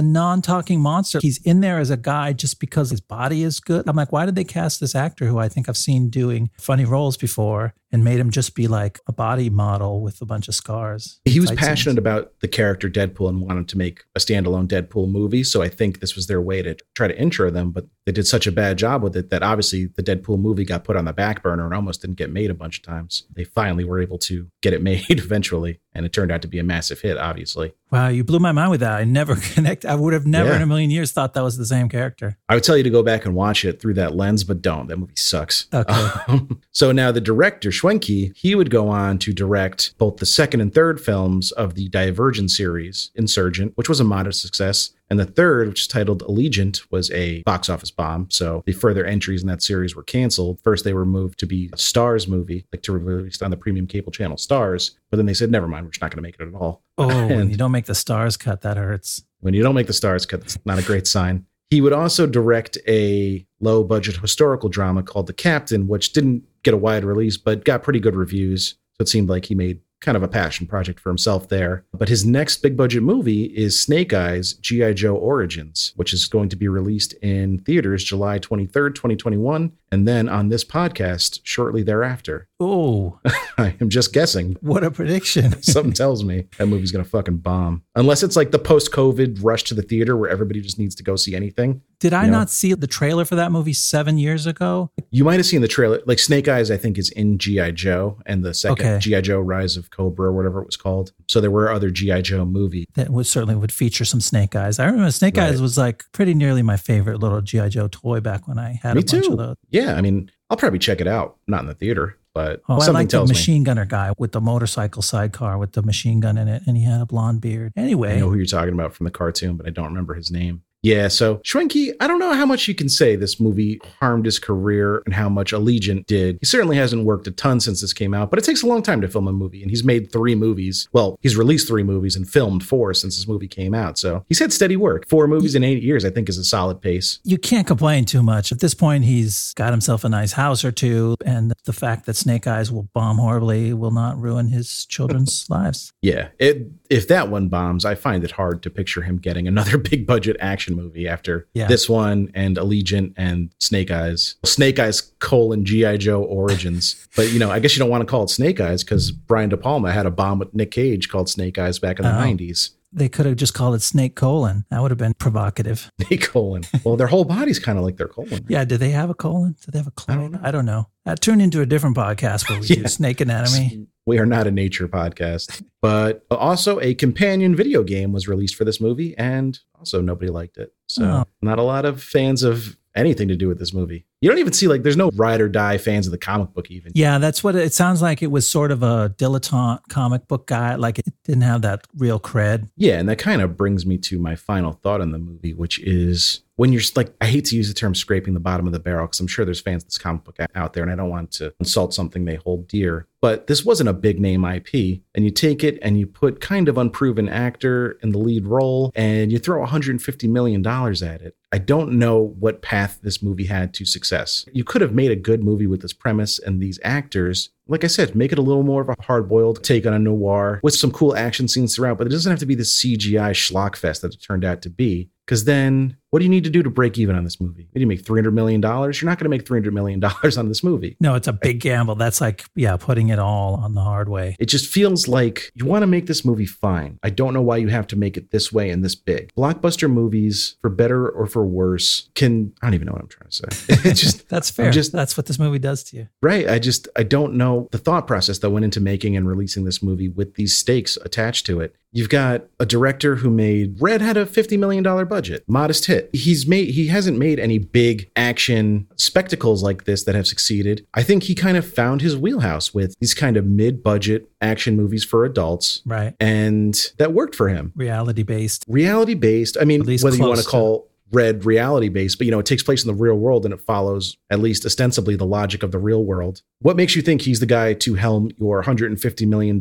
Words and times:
non-talking 0.00 0.80
monster. 0.80 1.18
He's 1.20 1.36
in 1.42 1.60
there 1.60 1.78
as 1.78 1.90
a 1.90 1.98
guy 1.98 2.32
just 2.32 2.58
because 2.58 2.88
his 2.88 3.02
body 3.02 3.42
is 3.42 3.60
good. 3.60 3.86
I'm 3.86 3.96
like, 3.96 4.12
why 4.12 4.24
did 4.24 4.34
they 4.34 4.44
cast 4.44 4.80
this 4.80 4.94
actor 4.94 5.26
who 5.26 5.36
I 5.36 5.48
think 5.50 5.57
think 5.58 5.68
I've 5.68 5.76
seen 5.76 6.08
doing 6.08 6.50
funny 6.56 6.84
roles 6.84 7.16
before 7.16 7.74
and 7.90 8.04
made 8.04 8.18
him 8.18 8.30
just 8.30 8.54
be 8.54 8.68
like 8.68 9.00
a 9.06 9.12
body 9.12 9.48
model 9.50 10.02
with 10.02 10.20
a 10.20 10.26
bunch 10.26 10.46
of 10.48 10.54
scars. 10.54 11.20
He 11.24 11.40
was 11.40 11.50
passionate 11.52 11.78
scenes. 11.94 11.98
about 11.98 12.38
the 12.40 12.48
character 12.48 12.88
Deadpool 12.90 13.28
and 13.28 13.40
wanted 13.40 13.68
to 13.68 13.78
make 13.78 14.04
a 14.14 14.18
standalone 14.18 14.66
Deadpool 14.68 15.08
movie. 15.10 15.42
So 15.44 15.62
I 15.62 15.68
think 15.68 16.00
this 16.00 16.14
was 16.14 16.26
their 16.26 16.40
way 16.40 16.60
to 16.62 16.76
try 16.94 17.08
to 17.08 17.18
intro 17.18 17.50
them, 17.50 17.70
but 17.70 17.86
they 18.04 18.12
did 18.12 18.26
such 18.26 18.46
a 18.46 18.52
bad 18.52 18.78
job 18.78 19.02
with 19.02 19.16
it 19.16 19.30
that 19.30 19.42
obviously 19.42 19.86
the 19.86 20.02
Deadpool 20.02 20.38
movie 20.38 20.64
got 20.64 20.84
put 20.84 20.96
on 20.96 21.04
the 21.06 21.12
back 21.12 21.42
burner 21.42 21.64
and 21.64 21.74
almost 21.74 22.02
didn't 22.02 22.16
get 22.16 22.30
made 22.30 22.50
a 22.50 22.54
bunch 22.54 22.78
of 22.78 22.84
times. 22.84 23.24
They 23.34 23.44
finally 23.44 23.84
were 23.84 24.00
able 24.00 24.18
to 24.18 24.48
get 24.62 24.72
it 24.72 24.82
made 24.88 25.04
eventually, 25.08 25.80
and 25.94 26.04
it 26.06 26.12
turned 26.12 26.30
out 26.32 26.42
to 26.42 26.48
be 26.48 26.58
a 26.58 26.64
massive 26.64 27.00
hit, 27.00 27.16
obviously. 27.18 27.72
Wow, 27.90 28.08
you 28.08 28.22
blew 28.22 28.38
my 28.38 28.52
mind 28.52 28.70
with 28.70 28.80
that. 28.80 28.92
I 28.92 29.04
never 29.04 29.34
connect. 29.54 29.84
I 29.86 29.94
would 29.94 30.12
have 30.12 30.26
never 30.26 30.50
Yeah. 30.50 30.56
in 30.56 30.62
a 30.62 30.66
million 30.66 30.90
years 30.90 31.12
thought 31.12 31.32
that 31.34 31.42
was 31.42 31.56
the 31.56 31.66
same 31.66 31.88
character. 31.88 32.36
I 32.48 32.54
would 32.54 32.64
tell 32.64 32.76
you 32.76 32.82
to 32.82 32.90
go 32.90 33.02
back 33.02 33.24
and 33.24 33.34
watch 33.34 33.64
it 33.64 33.80
through 33.80 33.94
that 33.94 34.14
lens, 34.14 34.44
but 34.44 34.60
don't. 34.62 34.88
That 34.88 34.98
movie 34.98 35.16
sucks. 35.16 35.66
Okay. 35.72 36.08
Um, 36.28 36.60
so 36.72 36.92
now 36.92 37.10
the 37.12 37.20
director, 37.20 37.70
Schwentke, 37.78 38.36
he 38.36 38.54
would 38.54 38.70
go 38.70 38.88
on 38.88 39.18
to 39.18 39.32
direct 39.32 39.96
both 39.98 40.16
the 40.16 40.26
second 40.26 40.60
and 40.60 40.72
third 40.74 41.00
films 41.00 41.52
of 41.52 41.74
the 41.74 41.88
Divergent 41.88 42.50
series, 42.50 43.10
Insurgent, 43.14 43.72
which 43.76 43.88
was 43.88 44.00
a 44.00 44.04
modest 44.04 44.42
success. 44.42 44.90
And 45.10 45.18
the 45.18 45.24
third, 45.24 45.68
which 45.68 45.82
is 45.82 45.86
titled 45.86 46.22
Allegiant, 46.24 46.82
was 46.90 47.10
a 47.12 47.42
box 47.44 47.68
office 47.70 47.90
bomb. 47.90 48.28
So 48.30 48.62
the 48.66 48.72
further 48.72 49.04
entries 49.06 49.40
in 49.42 49.48
that 49.48 49.62
series 49.62 49.96
were 49.96 50.02
canceled. 50.02 50.60
First, 50.62 50.84
they 50.84 50.92
were 50.92 51.06
moved 51.06 51.38
to 51.38 51.46
be 51.46 51.70
a 51.72 51.76
Starz 51.76 52.28
movie, 52.28 52.66
like 52.72 52.82
to 52.82 52.92
be 52.98 53.04
released 53.04 53.42
on 53.42 53.50
the 53.50 53.56
premium 53.56 53.86
cable 53.86 54.12
channel 54.12 54.36
Starz. 54.36 54.90
But 55.10 55.16
then 55.16 55.26
they 55.26 55.32
said, 55.34 55.50
never 55.50 55.66
mind, 55.68 55.86
we're 55.86 55.92
just 55.92 56.02
not 56.02 56.10
going 56.10 56.18
to 56.18 56.22
make 56.28 56.34
it 56.38 56.46
at 56.46 56.54
all. 56.54 56.82
Oh, 56.98 57.06
when 57.28 57.30
And- 57.40 57.50
you 57.50 57.56
don't 57.56 57.72
make 57.72 57.86
the 57.86 57.94
stars 57.94 58.36
cut, 58.36 58.60
that 58.62 58.76
hurts. 58.76 59.24
when 59.40 59.54
you 59.54 59.62
don't 59.62 59.74
make 59.74 59.86
the 59.86 59.92
stars 59.94 60.26
cut, 60.26 60.40
that's 60.40 60.58
not 60.66 60.78
a 60.78 60.82
great 60.82 61.06
sign. 61.06 61.46
He 61.70 61.80
would 61.80 61.92
also 61.92 62.26
direct 62.26 62.78
a 62.88 63.46
low 63.60 63.84
budget 63.84 64.16
historical 64.16 64.68
drama 64.68 65.02
called 65.02 65.26
The 65.26 65.34
Captain, 65.34 65.86
which 65.86 66.12
didn't 66.12 66.44
get 66.62 66.74
a 66.74 66.78
wide 66.78 67.04
release, 67.04 67.36
but 67.36 67.64
got 67.64 67.82
pretty 67.82 68.00
good 68.00 68.16
reviews. 68.16 68.70
So 68.94 69.02
it 69.02 69.08
seemed 69.08 69.28
like 69.28 69.44
he 69.44 69.54
made 69.54 69.80
kind 70.00 70.16
of 70.16 70.22
a 70.22 70.28
passion 70.28 70.66
project 70.66 71.00
for 71.00 71.10
himself 71.10 71.48
there. 71.48 71.84
But 71.92 72.08
his 72.08 72.24
next 72.24 72.58
big 72.58 72.76
budget 72.76 73.02
movie 73.02 73.44
is 73.44 73.80
Snake 73.80 74.12
Eyes 74.12 74.54
G.I. 74.54 74.92
Joe 74.92 75.16
Origins, 75.16 75.92
which 75.96 76.12
is 76.12 76.26
going 76.26 76.48
to 76.50 76.56
be 76.56 76.68
released 76.68 77.14
in 77.14 77.58
theaters 77.60 78.04
July 78.04 78.38
23rd, 78.38 78.94
2021, 78.94 79.72
and 79.90 80.06
then 80.06 80.28
on 80.28 80.48
this 80.48 80.64
podcast 80.64 81.40
shortly 81.42 81.82
thereafter. 81.82 82.46
Oh, 82.60 83.18
I 83.58 83.74
am 83.80 83.88
just 83.88 84.12
guessing. 84.12 84.56
what 84.60 84.84
a 84.84 84.90
prediction. 84.90 85.60
Something 85.62 85.92
tells 85.92 86.24
me 86.24 86.46
that 86.58 86.66
movie's 86.66 86.92
gonna 86.92 87.04
fucking 87.04 87.38
bomb. 87.38 87.82
Unless 87.94 88.22
it's 88.22 88.36
like 88.36 88.50
the 88.50 88.58
post-COVID 88.58 89.38
rush 89.42 89.64
to 89.64 89.74
the 89.74 89.82
theater 89.82 90.16
where 90.16 90.30
everybody 90.30 90.60
just 90.60 90.78
needs 90.78 90.94
to 90.96 91.02
go 91.02 91.16
see 91.16 91.34
anything. 91.34 91.82
Did 92.00 92.12
I 92.12 92.24
You 92.26 92.30
know? 92.30 92.38
not 92.38 92.50
see 92.50 92.72
the 92.74 92.86
trailer 92.86 93.24
for 93.24 93.34
that 93.34 93.50
movie 93.50 93.72
seven 93.72 94.18
years 94.18 94.46
ago? 94.46 94.90
You 95.10 95.24
might 95.24 95.36
have 95.36 95.46
seen 95.46 95.62
the 95.62 95.68
trailer. 95.68 96.00
Like 96.06 96.18
Snake 96.20 96.46
Eyes, 96.46 96.70
I 96.70 96.76
think 96.76 96.96
is 96.96 97.10
in 97.10 97.38
GI 97.38 97.72
Joe, 97.72 98.18
and 98.24 98.44
the 98.44 98.54
second 98.54 98.86
Okay. 98.86 98.98
GI 99.00 99.22
Joe: 99.22 99.40
Rise 99.40 99.76
of 99.76 99.90
Cobra, 99.90 100.28
or 100.28 100.32
whatever 100.32 100.60
it 100.60 100.66
was 100.66 100.76
called. 100.76 101.12
So 101.28 101.40
there 101.40 101.50
were 101.50 101.72
other 101.72 101.90
GI 101.90 102.22
Joe 102.22 102.44
movies. 102.44 102.86
That 102.94 103.10
would 103.10 103.26
certainly 103.26 103.56
would 103.56 103.72
feature 103.72 104.04
some 104.04 104.20
Snake 104.20 104.54
Eyes. 104.54 104.78
I 104.78 104.86
remember 104.86 105.10
Snake 105.10 105.36
Right. 105.36 105.50
Eyes 105.50 105.60
was 105.60 105.76
like 105.76 106.04
pretty 106.12 106.34
nearly 106.34 106.62
my 106.62 106.76
favorite 106.76 107.18
little 107.18 107.40
GI 107.40 107.70
Joe 107.70 107.88
toy 107.88 108.20
back 108.20 108.46
when 108.46 108.58
I 108.58 108.78
had 108.82 108.94
Me 108.94 109.00
a 109.02 109.04
bunch 109.04 109.26
too. 109.26 109.32
of 109.32 109.38
those. 109.38 109.56
Yeah, 109.70 109.94
I 109.96 110.00
mean, 110.00 110.30
I'll 110.50 110.56
probably 110.56 110.78
check 110.78 111.00
it 111.00 111.08
out. 111.08 111.36
Not 111.48 111.62
in 111.62 111.66
the 111.66 111.74
theater, 111.74 112.16
but 112.32 112.62
Oh, 112.68 112.80
I 112.80 112.86
like 112.90 113.08
the 113.08 113.12
tells 113.12 113.30
me. 113.30 113.34
machine 113.34 113.64
gunner 113.64 113.84
guy 113.86 114.12
with 114.18 114.30
the 114.32 114.40
motorcycle 114.40 115.02
sidecar 115.02 115.58
with 115.58 115.72
the 115.72 115.82
machine 115.82 116.20
gun 116.20 116.38
in 116.38 116.46
it, 116.46 116.62
and 116.66 116.76
he 116.76 116.84
had 116.84 117.00
a 117.00 117.06
blonde 117.06 117.40
beard. 117.40 117.72
Anyway, 117.76 118.14
I 118.14 118.20
know 118.20 118.30
who 118.30 118.36
you're 118.36 118.46
talking 118.46 118.72
about 118.74 118.94
from 118.94 119.04
the 119.04 119.10
cartoon, 119.10 119.56
but 119.56 119.66
I 119.66 119.70
don't 119.70 119.86
remember 119.86 120.14
his 120.14 120.30
name. 120.30 120.62
Yeah, 120.82 121.08
so 121.08 121.36
Schwentke, 121.38 121.92
I 122.00 122.06
don't 122.06 122.20
know 122.20 122.34
how 122.34 122.46
much 122.46 122.68
you 122.68 122.74
can 122.74 122.88
say 122.88 123.16
this 123.16 123.40
movie 123.40 123.80
harmed 124.00 124.24
his 124.24 124.38
career 124.38 125.02
and 125.06 125.14
how 125.14 125.28
much 125.28 125.52
Allegiant 125.52 126.06
did. 126.06 126.38
He 126.40 126.46
certainly 126.46 126.76
hasn't 126.76 127.04
worked 127.04 127.26
a 127.26 127.32
ton 127.32 127.58
since 127.60 127.80
this 127.80 127.92
came 127.92 128.14
out, 128.14 128.30
but 128.30 128.38
it 128.38 128.44
takes 128.44 128.62
a 128.62 128.66
long 128.66 128.82
time 128.82 129.00
to 129.00 129.08
film 129.08 129.26
a 129.26 129.32
movie, 129.32 129.62
and 129.62 129.70
he's 129.70 129.82
made 129.84 130.12
three 130.12 130.34
movies. 130.36 130.88
Well, 130.92 131.18
he's 131.20 131.36
released 131.36 131.66
three 131.66 131.82
movies 131.82 132.14
and 132.14 132.28
filmed 132.28 132.64
four 132.64 132.94
since 132.94 133.16
this 133.16 133.26
movie 133.26 133.48
came 133.48 133.74
out, 133.74 133.98
so 133.98 134.24
he's 134.28 134.38
had 134.38 134.52
steady 134.52 134.76
work. 134.76 135.08
Four 135.08 135.26
movies 135.26 135.54
in 135.54 135.64
eight 135.64 135.82
years, 135.82 136.04
I 136.04 136.10
think, 136.10 136.28
is 136.28 136.38
a 136.38 136.44
solid 136.44 136.80
pace. 136.80 137.18
you 137.24 137.38
can't 137.38 137.66
complain 137.66 138.04
too 138.04 138.22
much. 138.22 138.52
At 138.52 138.60
this 138.60 138.74
point, 138.74 139.04
he's 139.04 139.52
got 139.54 139.72
himself 139.72 140.04
a 140.04 140.08
nice 140.08 140.32
house 140.32 140.64
or 140.64 140.70
two, 140.70 141.16
and 141.24 141.52
the 141.64 141.72
fact 141.72 142.06
that 142.06 142.14
Snake 142.16 142.46
Eyes 142.46 142.70
will 142.70 142.88
bomb 142.94 143.18
horribly 143.18 143.72
will 143.74 143.90
not 143.90 144.16
ruin 144.18 144.48
his 144.48 144.86
children's 144.86 145.46
lives. 145.50 145.92
Yeah, 146.02 146.28
it, 146.38 146.68
if 146.90 147.08
that 147.08 147.28
one 147.28 147.48
bombs, 147.48 147.84
I 147.84 147.94
find 147.94 148.24
it 148.24 148.30
hard 148.32 148.62
to 148.62 148.70
picture 148.70 149.02
him 149.02 149.18
getting 149.18 149.46
another 149.46 149.76
big 149.90 150.06
budget 150.06 150.36
action 150.40 150.74
movie 150.74 151.06
after 151.08 151.46
Yeah. 151.54 151.66
this 151.68 151.88
one 151.88 152.30
and 152.34 152.56
Allegiant 152.56 153.14
and 153.16 153.50
Snake 153.60 153.90
Eyes. 153.90 154.36
Snake 154.44 154.78
Eyes 154.78 155.00
colon 155.18 155.64
GI 155.64 155.98
Joe 155.98 156.22
Origins, 156.22 157.06
but 157.16 157.30
you 157.32 157.38
know, 157.38 157.50
I 157.50 157.58
guess 157.60 157.74
you 157.76 157.80
don't 157.80 157.90
want 157.90 158.02
to 158.02 158.06
call 158.10 158.24
it 158.24 158.30
Snake 158.30 158.60
Eyes 158.60 158.82
because 158.84 159.10
Brian 159.10 159.50
De 159.50 159.56
Palma 159.56 159.92
had 159.92 160.06
a 160.06 160.10
bomb 160.10 160.38
with 160.38 160.54
Nick 160.54 160.70
Cage 160.70 161.08
called 161.08 161.28
Snake 161.28 161.58
Eyes 161.58 161.78
back 161.78 161.98
in 161.98 162.04
the 162.04 162.10
Oh. 162.14 162.18
nineties. 162.20 162.70
They 162.90 163.10
could 163.10 163.26
have 163.26 163.36
just 163.36 163.52
called 163.52 163.74
it 163.74 163.82
Snake 163.82 164.14
Colon. 164.14 164.64
That 164.70 164.80
would 164.80 164.90
have 164.90 164.96
been 164.96 165.12
provocative. 165.12 165.92
Snake 166.00 166.22
colon. 166.22 166.62
Well, 166.84 166.96
their 166.96 167.06
whole 167.06 167.24
body's 167.26 167.58
kind 167.58 167.76
of 167.78 167.84
like 167.84 167.98
their 167.98 168.08
colon. 168.08 168.46
Yeah, 168.48 168.64
do 168.64 168.78
they 168.78 168.88
have 168.92 169.10
a 169.10 169.14
colon? 169.14 169.56
Do 169.60 169.70
they 169.70 169.78
have 169.78 169.86
a 169.88 169.90
colon? 169.90 170.20
don't 170.22 170.32
know. 170.32 170.40
I 170.42 170.50
don't 170.50 170.64
know. 170.64 170.88
Uh, 171.04 171.14
turned 171.14 171.42
into 171.42 171.60
a 171.60 171.66
different 171.66 171.96
podcast 171.98 172.48
where 172.48 172.58
we 172.58 172.66
Yeah. 172.66 172.76
do 172.76 172.88
snake 172.88 173.20
anatomy. 173.20 173.88
We 174.08 174.18
are 174.18 174.24
not 174.26 174.46
a 174.46 174.50
nature 174.50 174.88
podcast, 174.88 175.62
but 175.82 176.24
also 176.30 176.80
a 176.80 176.94
companion 176.94 177.54
video 177.54 177.82
game 177.82 178.10
was 178.10 178.26
released 178.26 178.54
for 178.56 178.64
this 178.64 178.80
movie, 178.80 179.14
and 179.18 179.58
also 179.78 180.00
nobody 180.00 180.30
liked 180.30 180.56
it. 180.56 180.72
So, 180.88 181.04
Oh. 181.04 181.24
not 181.42 181.58
a 181.58 181.62
lot 181.62 181.84
of 181.84 182.02
fans 182.02 182.42
of 182.42 182.78
anything 182.96 183.28
to 183.28 183.36
do 183.36 183.48
with 183.48 183.58
this 183.58 183.74
movie. 183.74 184.06
You 184.22 184.30
don't 184.30 184.38
even 184.38 184.54
see 184.54 184.66
like 184.66 184.82
there's 184.82 184.96
no 184.96 185.10
ride 185.14 185.42
or 185.42 185.48
die 185.50 185.76
fans 185.76 186.06
of 186.06 186.10
the 186.10 186.18
comic 186.18 186.54
book 186.54 186.70
even. 186.70 186.90
Yeah, 186.94 187.18
that's 187.18 187.44
what 187.44 187.54
it, 187.54 187.62
it 187.64 187.74
sounds 187.74 188.00
like. 188.00 188.22
It 188.22 188.30
was 188.30 188.48
sort 188.50 188.72
of 188.72 188.82
a 188.82 189.14
dilettante 189.18 189.80
comic 189.90 190.26
book 190.26 190.46
guy. 190.46 190.74
Like 190.76 190.98
it 190.98 191.04
didn't 191.24 191.42
have 191.42 191.60
that 191.62 191.86
real 191.96 192.18
cred. 192.18 192.70
Yeah, 192.78 192.98
and 192.98 193.08
that 193.10 193.18
kind 193.18 193.42
of 193.42 193.58
brings 193.58 193.84
me 193.84 193.98
to 193.98 194.18
my 194.18 194.34
final 194.36 194.72
thought 194.72 195.02
on 195.02 195.12
the 195.12 195.18
movie, 195.18 195.52
which 195.52 195.78
is 195.80 196.40
when 196.58 196.72
you're 196.72 196.82
like, 196.96 197.14
I 197.20 197.26
hate 197.26 197.44
to 197.46 197.56
use 197.56 197.68
the 197.68 197.74
term 197.74 197.94
scraping 197.94 198.34
the 198.34 198.40
bottom 198.40 198.66
of 198.66 198.72
the 198.72 198.80
barrel 198.80 199.06
because 199.06 199.20
I'm 199.20 199.28
sure 199.28 199.44
there's 199.44 199.60
fans 199.60 199.84
of 199.84 199.90
this 199.90 199.96
comic 199.96 200.24
book 200.24 200.36
out 200.56 200.72
there, 200.72 200.82
and 200.82 200.90
I 200.90 200.96
don't 200.96 201.08
want 201.08 201.30
to 201.32 201.54
insult 201.60 201.94
something 201.94 202.24
they 202.24 202.34
hold 202.34 202.66
dear. 202.66 203.06
But 203.20 203.46
this 203.46 203.64
wasn't 203.64 203.88
a 203.90 203.92
big 203.92 204.18
name 204.18 204.44
IP, 204.44 205.02
and 205.14 205.24
you 205.24 205.30
take 205.30 205.62
it 205.62 205.78
and 205.82 206.00
you 206.00 206.08
put 206.08 206.40
kind 206.40 206.68
of 206.68 206.76
unproven 206.76 207.28
actor 207.28 207.92
in 208.02 208.10
the 208.10 208.18
lead 208.18 208.44
role, 208.44 208.90
and 208.96 209.30
you 209.30 209.38
throw 209.38 209.60
150 209.60 210.26
million 210.26 210.60
dollars 210.60 211.00
at 211.00 211.22
it. 211.22 211.36
I 211.52 211.58
don't 211.58 211.92
know 211.92 212.34
what 212.40 212.60
path 212.60 212.98
this 213.02 213.22
movie 213.22 213.46
had 213.46 213.72
to 213.74 213.84
success. 213.84 214.44
You 214.52 214.64
could 214.64 214.82
have 214.82 214.92
made 214.92 215.12
a 215.12 215.16
good 215.16 215.44
movie 215.44 215.68
with 215.68 215.80
this 215.80 215.92
premise 215.92 216.40
and 216.40 216.60
these 216.60 216.80
actors. 216.82 217.50
Like 217.68 217.84
I 217.84 217.86
said, 217.86 218.16
make 218.16 218.32
it 218.32 218.38
a 218.38 218.42
little 218.42 218.64
more 218.64 218.82
of 218.82 218.88
a 218.88 218.96
hard 219.00 219.28
boiled 219.28 219.62
take 219.62 219.86
on 219.86 219.94
a 219.94 219.98
noir 219.98 220.58
with 220.64 220.74
some 220.74 220.90
cool 220.90 221.16
action 221.16 221.46
scenes 221.46 221.76
throughout, 221.76 221.98
but 221.98 222.08
it 222.08 222.10
doesn't 222.10 222.30
have 222.30 222.40
to 222.40 222.46
be 222.46 222.56
the 222.56 222.64
CGI 222.64 223.30
schlock 223.30 223.76
fest 223.76 224.02
that 224.02 224.12
it 224.12 224.22
turned 224.22 224.44
out 224.44 224.60
to 224.62 224.70
be. 224.70 225.08
Because 225.24 225.44
then, 225.44 225.97
what 226.10 226.20
do 226.20 226.24
you 226.24 226.28
need 226.30 226.44
to 226.44 226.50
do 226.50 226.62
to 226.62 226.70
break 226.70 226.96
even 226.98 227.16
on 227.16 227.24
this 227.24 227.40
movie? 227.40 227.68
Did 227.74 227.80
you 227.80 227.86
make 227.86 228.02
$300 228.02 228.32
million? 228.32 228.60
You're 228.62 228.80
not 228.80 229.18
going 229.18 229.24
to 229.24 229.28
make 229.28 229.44
$300 229.44 229.72
million 229.72 230.02
on 230.04 230.48
this 230.48 230.62
movie. 230.64 230.96
No, 231.00 231.14
it's 231.14 231.28
a 231.28 231.32
big 231.32 231.60
gamble. 231.60 231.94
That's 231.96 232.20
like, 232.20 232.44
yeah, 232.54 232.76
putting 232.76 233.08
it 233.10 233.18
all 233.18 233.54
on 233.56 233.74
the 233.74 233.82
hard 233.82 234.08
way. 234.08 234.36
It 234.38 234.46
just 234.46 234.66
feels 234.72 235.06
like 235.08 235.50
you 235.54 235.64
want 235.66 235.82
to 235.82 235.86
make 235.86 236.06
this 236.06 236.24
movie 236.24 236.46
fine. 236.46 236.98
I 237.02 237.10
don't 237.10 237.34
know 237.34 237.42
why 237.42 237.58
you 237.58 237.68
have 237.68 237.86
to 237.88 237.96
make 237.96 238.16
it 238.16 238.30
this 238.30 238.52
way 238.52 238.70
and 238.70 238.84
this 238.84 238.94
big. 238.94 239.32
Blockbuster 239.36 239.90
movies, 239.90 240.56
for 240.62 240.70
better 240.70 241.08
or 241.08 241.26
for 241.26 241.44
worse, 241.46 242.08
can 242.14 242.52
I 242.62 242.66
don't 242.66 242.74
even 242.74 242.86
know 242.86 242.92
what 242.92 243.02
I'm 243.02 243.08
trying 243.08 243.30
to 243.30 243.36
say. 243.36 243.74
It's 243.88 244.00
just 244.00 244.28
That's 244.30 244.50
fair. 244.50 244.70
just- 244.70 244.92
That's 244.92 245.16
what 245.16 245.26
this 245.26 245.38
movie 245.38 245.58
does 245.58 245.82
to 245.84 245.96
you. 245.96 246.08
right. 246.22 246.48
I 246.48 246.58
just 246.58 246.88
I 246.96 247.02
don't 247.02 247.34
know 247.34 247.68
the 247.70 247.78
thought 247.78 248.06
process 248.06 248.38
that 248.38 248.50
went 248.50 248.64
into 248.64 248.80
making 248.80 249.16
and 249.16 249.28
releasing 249.28 249.64
this 249.64 249.82
movie 249.82 250.08
with 250.08 250.34
these 250.34 250.56
stakes 250.56 250.96
attached 251.04 251.46
to 251.46 251.60
it. 251.60 251.74
You've 251.92 252.10
got 252.10 252.44
a 252.60 252.66
director 252.66 253.16
who 253.16 253.30
made 253.30 253.76
Red 253.80 254.02
had 254.02 254.18
a 254.18 254.26
$50 254.26 254.58
million 254.58 254.82
budget, 255.06 255.42
modest 255.48 255.86
hit. 255.86 255.97
He's 256.12 256.46
made 256.46 256.70
he 256.70 256.86
hasn't 256.88 257.18
made 257.18 257.38
any 257.38 257.58
big 257.58 258.10
action 258.16 258.86
spectacles 258.96 259.62
like 259.62 259.84
this 259.84 260.04
that 260.04 260.14
have 260.14 260.26
succeeded. 260.26 260.86
I 260.94 261.02
think 261.02 261.24
he 261.24 261.34
kind 261.34 261.56
of 261.56 261.66
found 261.70 262.00
his 262.02 262.16
wheelhouse 262.16 262.72
with 262.74 262.94
these 263.00 263.14
kind 263.14 263.36
of 263.36 263.44
mid-budget 263.46 264.28
action 264.40 264.76
movies 264.76 265.04
for 265.04 265.24
adults 265.24 265.82
Right. 265.84 266.14
and 266.20 266.74
that 266.98 267.12
worked 267.12 267.34
for 267.34 267.48
him. 267.48 267.72
Reality 267.76 268.22
based. 268.22 268.64
Reality 268.68 269.14
based. 269.14 269.56
I 269.60 269.64
mean, 269.64 269.80
whether 269.84 270.16
you 270.16 270.22
want 270.22 270.38
to 270.38 270.44
to- 270.44 270.48
call 270.50 270.87
red 271.12 271.44
reality 271.44 271.88
based, 271.88 272.18
but 272.18 272.26
you 272.26 272.30
know, 272.30 272.38
it 272.38 272.46
takes 272.46 272.62
place 272.62 272.84
in 272.84 272.88
the 272.88 273.00
real 273.00 273.16
world 273.16 273.44
and 273.44 273.54
it 273.54 273.60
follows 273.60 274.16
at 274.30 274.40
least 274.40 274.66
ostensibly 274.66 275.16
the 275.16 275.26
logic 275.26 275.62
of 275.62 275.72
the 275.72 275.78
real 275.78 276.04
world. 276.04 276.42
What 276.60 276.76
makes 276.76 276.96
you 276.96 277.02
think 277.02 277.22
he's 277.22 277.40
the 277.40 277.46
guy 277.46 277.74
to 277.74 277.94
helm 277.94 278.30
your 278.36 278.62
$150 278.62 279.28
million 279.28 279.58